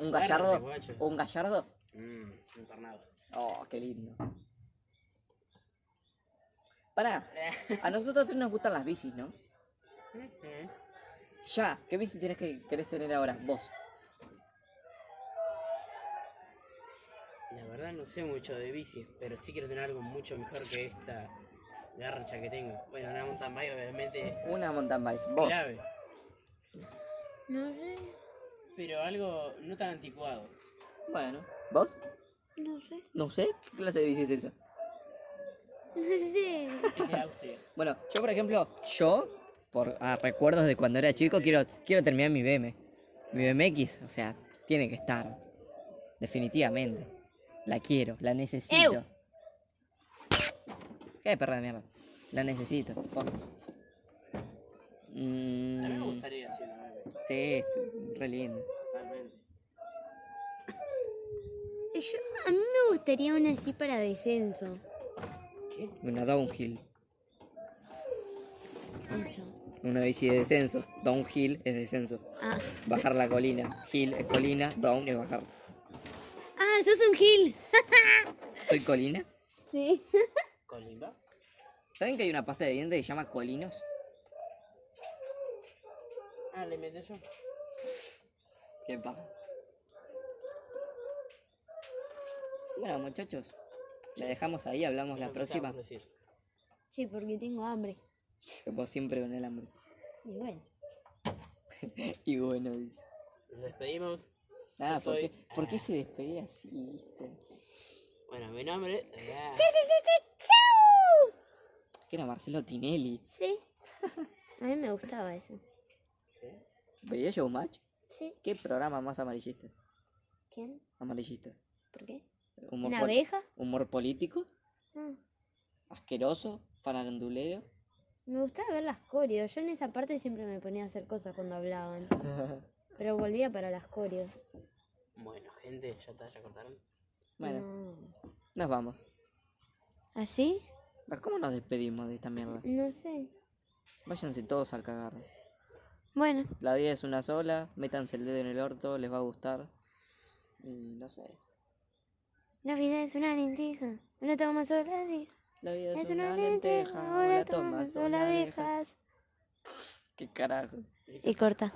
¿Un 0.00 0.10
gallardo? 0.10 0.58
guacho. 0.60 0.94
¿Un 0.98 1.16
gallardo? 1.16 1.66
Mmm, 1.92 2.30
un 2.58 2.66
tornado. 2.66 3.00
Oh, 3.32 3.66
qué 3.70 3.78
lindo. 3.80 4.16
Pará, 6.94 7.30
a 7.82 7.90
nosotros 7.90 8.26
tres 8.26 8.38
nos 8.38 8.50
gustan 8.50 8.72
las 8.72 8.84
bicis, 8.84 9.14
¿no? 9.14 9.32
Ya, 11.54 11.78
¿qué 11.88 11.96
bici 11.98 12.18
tienes 12.18 12.38
que 12.38 12.62
querés 12.68 12.88
tener 12.88 13.12
ahora? 13.12 13.36
Vos. 13.42 13.70
La 17.52 17.64
verdad 17.64 17.92
no 17.92 17.95
sé 18.06 18.24
mucho 18.24 18.54
de 18.54 18.72
bici, 18.72 19.06
pero 19.18 19.36
sí 19.36 19.52
quiero 19.52 19.68
tener 19.68 19.84
algo 19.84 20.00
mucho 20.00 20.38
mejor 20.38 20.58
que 20.70 20.86
esta 20.86 21.28
garcha 21.98 22.40
que 22.40 22.48
tengo. 22.48 22.80
Bueno, 22.90 23.10
una 23.10 23.24
mountain 23.24 23.54
bike 23.54 23.72
obviamente 23.74 24.38
Una 24.46 24.72
mountain 24.72 25.04
bike. 25.04 25.20
Vos. 25.34 25.48
clave, 25.48 25.78
No 27.48 27.74
sé, 27.74 27.96
pero 28.76 29.00
algo 29.00 29.52
no 29.62 29.76
tan 29.76 29.90
anticuado. 29.90 30.48
Bueno. 31.12 31.40
¿Vos? 31.70 31.94
no 32.56 32.80
sé, 32.80 33.00
No 33.12 33.30
sé. 33.30 33.48
¿Qué 33.70 33.76
clase 33.76 34.00
de 34.00 34.06
bici 34.06 34.22
es 34.22 34.30
esa? 34.30 34.52
no 35.94 36.02
sé. 36.04 36.66
Es 36.66 37.08
de 37.08 37.20
Austria. 37.20 37.58
Bueno, 37.74 37.96
yo 38.14 38.20
por 38.20 38.30
ejemplo, 38.30 38.68
yo, 38.96 39.28
por 39.72 39.96
ah, 40.00 40.18
recuerdos 40.22 40.66
de 40.66 40.76
cuando 40.76 40.98
era 40.98 41.12
chico, 41.12 41.40
quiero, 41.40 41.64
quiero 41.84 42.02
terminar 42.02 42.30
mi 42.30 42.42
BM. 42.42 42.74
Mi 43.32 43.52
BMX, 43.52 44.02
o 44.02 44.08
sea, 44.08 44.36
tiene 44.66 44.88
que 44.88 44.94
estar. 44.94 45.36
Definitivamente. 46.20 47.15
La 47.66 47.80
quiero, 47.80 48.16
la 48.20 48.32
necesito. 48.34 48.76
Ew. 48.94 49.02
¿Qué 51.22 51.36
perra 51.36 51.56
de 51.56 51.62
mierda? 51.62 51.82
La 52.32 52.44
necesito. 52.44 52.94
posta. 52.94 53.32
A 53.32 55.18
mí 55.18 55.22
me 55.22 55.88
Mm, 55.98 56.04
gustaría 56.04 56.46
hacer 56.48 56.68
una 56.68 56.82
bebé, 56.84 57.02
sí, 57.26 57.34
est- 57.34 58.18
re 58.18 58.28
lindo. 58.28 58.64
totalmente. 58.92 59.36
Yo, 61.94 62.18
a 62.46 62.50
mí 62.50 62.56
me 62.58 62.90
gustaría 62.94 63.34
una 63.34 63.50
así 63.50 63.72
para 63.72 63.96
descenso. 63.98 64.78
¿Qué? 65.74 65.88
Una 66.02 66.24
downhill. 66.26 66.78
Eso. 69.20 69.40
Una 69.82 70.00
bici 70.02 70.28
de 70.28 70.40
descenso. 70.40 70.84
Downhill 71.02 71.60
es 71.64 71.74
descenso. 71.74 72.20
Ah, 72.42 72.58
Bajar 72.86 73.14
la 73.14 73.28
colina. 73.28 73.84
Hill 73.92 74.12
es 74.14 74.24
colina, 74.26 74.72
down 74.76 75.08
es 75.08 75.16
bajar. 75.16 75.40
Sos 76.82 77.00
un 77.08 77.14
gil. 77.14 77.54
¿Soy 78.68 78.80
colina? 78.80 79.24
Sí. 79.70 80.04
¿Colimba? 80.66 81.16
¿Saben 81.92 82.16
que 82.16 82.24
hay 82.24 82.30
una 82.30 82.44
pasta 82.44 82.64
de 82.64 82.72
dientes 82.72 82.98
que 82.98 83.02
se 83.02 83.08
llama 83.08 83.30
colinos? 83.30 83.74
Ah, 86.54 86.66
le 86.66 86.78
meto 86.78 87.00
yo. 87.00 87.16
¿Qué 88.86 88.98
pasa? 88.98 89.26
Bueno, 92.78 92.98
muchachos, 92.98 93.50
la 94.16 94.26
dejamos 94.26 94.66
ahí, 94.66 94.84
hablamos 94.84 95.18
la 95.18 95.32
próxima. 95.32 95.74
Sí, 96.88 97.06
porque 97.06 97.38
tengo 97.38 97.64
hambre. 97.64 97.96
Vos 98.66 98.90
siempre 98.90 99.20
con 99.20 99.32
el 99.32 99.44
hambre. 99.44 99.66
Y 100.24 100.32
bueno. 100.32 100.62
Y 102.24 102.38
bueno, 102.38 102.70
dice. 102.70 103.04
Nos 103.52 103.62
despedimos. 103.62 104.26
Nada, 104.78 104.98
Yo 104.98 105.04
¿por 105.04 105.14
soy- 105.14 105.28
qué, 105.30 105.46
por 105.54 105.68
qué 105.68 105.78
se 105.78 105.92
despedía 105.94 106.44
así, 106.44 106.68
viste? 106.68 107.30
Bueno, 108.28 108.50
mi 108.52 108.64
nombre. 108.64 109.10
Ah, 109.34 109.54
¡Chau! 110.38 111.40
Que 112.08 112.16
era 112.16 112.26
Marcelo 112.26 112.64
Tinelli. 112.64 113.20
Sí. 113.24 113.58
A 114.60 114.64
mí 114.64 114.76
me 114.76 114.92
gustaba 114.92 115.34
eso. 115.34 115.58
¿Veía 117.02 117.30
Showmatch? 117.30 117.78
Sí. 118.08 118.34
¿Qué 118.42 118.54
programa 118.56 119.00
más 119.00 119.18
amarillista? 119.18 119.68
¿Quién? 120.50 120.80
Amarillista. 120.98 121.50
¿Por 121.92 122.04
qué? 122.04 122.22
Humor 122.70 122.88
¿Una 122.88 123.00
abeja? 123.00 123.42
Humor 123.56 123.88
político, 123.88 124.44
Ah, 124.94 125.12
asqueroso, 125.90 126.60
farandulero. 126.82 127.62
me 128.26 128.40
gustaba 128.42 128.72
ver 128.72 128.84
las 128.84 128.98
coreos. 128.98 129.54
Yo 129.54 129.60
en 129.60 129.68
esa 129.68 129.92
parte 129.92 130.18
siempre 130.18 130.44
me 130.46 130.58
ponía 130.60 130.84
a 130.84 130.86
hacer 130.86 131.06
cosas 131.06 131.34
cuando 131.34 131.54
hablaban. 131.56 132.08
Pero 132.98 133.16
volvía 133.16 133.50
para 133.50 133.70
las 133.70 133.86
coreos. 133.88 134.30
Bueno, 135.16 135.50
gente, 135.62 135.96
ya 136.04 136.12
está, 136.12 136.28
ya 136.32 136.42
cortaron. 136.42 136.74
bueno, 137.38 137.60
No. 137.60 137.92
nos 138.54 138.68
vamos. 138.68 139.10
¿Así? 140.14 140.60
Pero 141.08 141.20
¿Cómo 141.22 141.38
nos 141.38 141.52
despedimos 141.52 142.08
de 142.08 142.14
esta 142.16 142.30
mierda? 142.30 142.60
No 142.64 142.90
sé. 142.92 143.28
Váyanse 144.06 144.42
todos 144.42 144.72
al 144.74 144.82
cagar. 144.82 145.12
Bueno, 146.14 146.44
La 146.60 146.74
vida 146.74 146.92
es 146.92 147.04
una 147.04 147.22
sola, 147.22 147.68
métanse 147.76 148.16
el 148.16 148.24
dedo 148.24 148.38
en 148.38 148.46
el 148.46 148.58
orto, 148.58 148.96
les 148.98 149.12
va 149.12 149.18
a 149.18 149.20
gustar. 149.20 149.68
Y 150.62 150.94
no 150.96 151.08
sé. 151.08 151.22
la 152.64 152.74
vida 152.74 153.02
es 153.02 153.14
una 153.14 153.34
lenteja. 153.34 153.98
Una 154.20 154.36
toma 154.36 154.64
sola 154.64 155.04
de... 155.04 155.28
La 155.60 155.72
vida 155.74 155.92
es, 155.92 155.98
Es 156.04 156.10
una, 156.10 156.28
una 156.28 156.36
lenteja, 156.36 156.78
lenteja, 156.84 157.00
ahora 157.00 157.22
ahora 157.38 157.44
tomas 157.44 157.92
tomas 157.92 157.96
o 157.96 158.00
o 158.00 158.08
la 158.08 158.18
la 158.20 158.24
dejas. 158.26 158.96
dejas. 159.66 159.96
¿Qué 160.16 160.28
carajo? 160.32 160.76
Y 161.06 161.34
corta. 161.34 161.72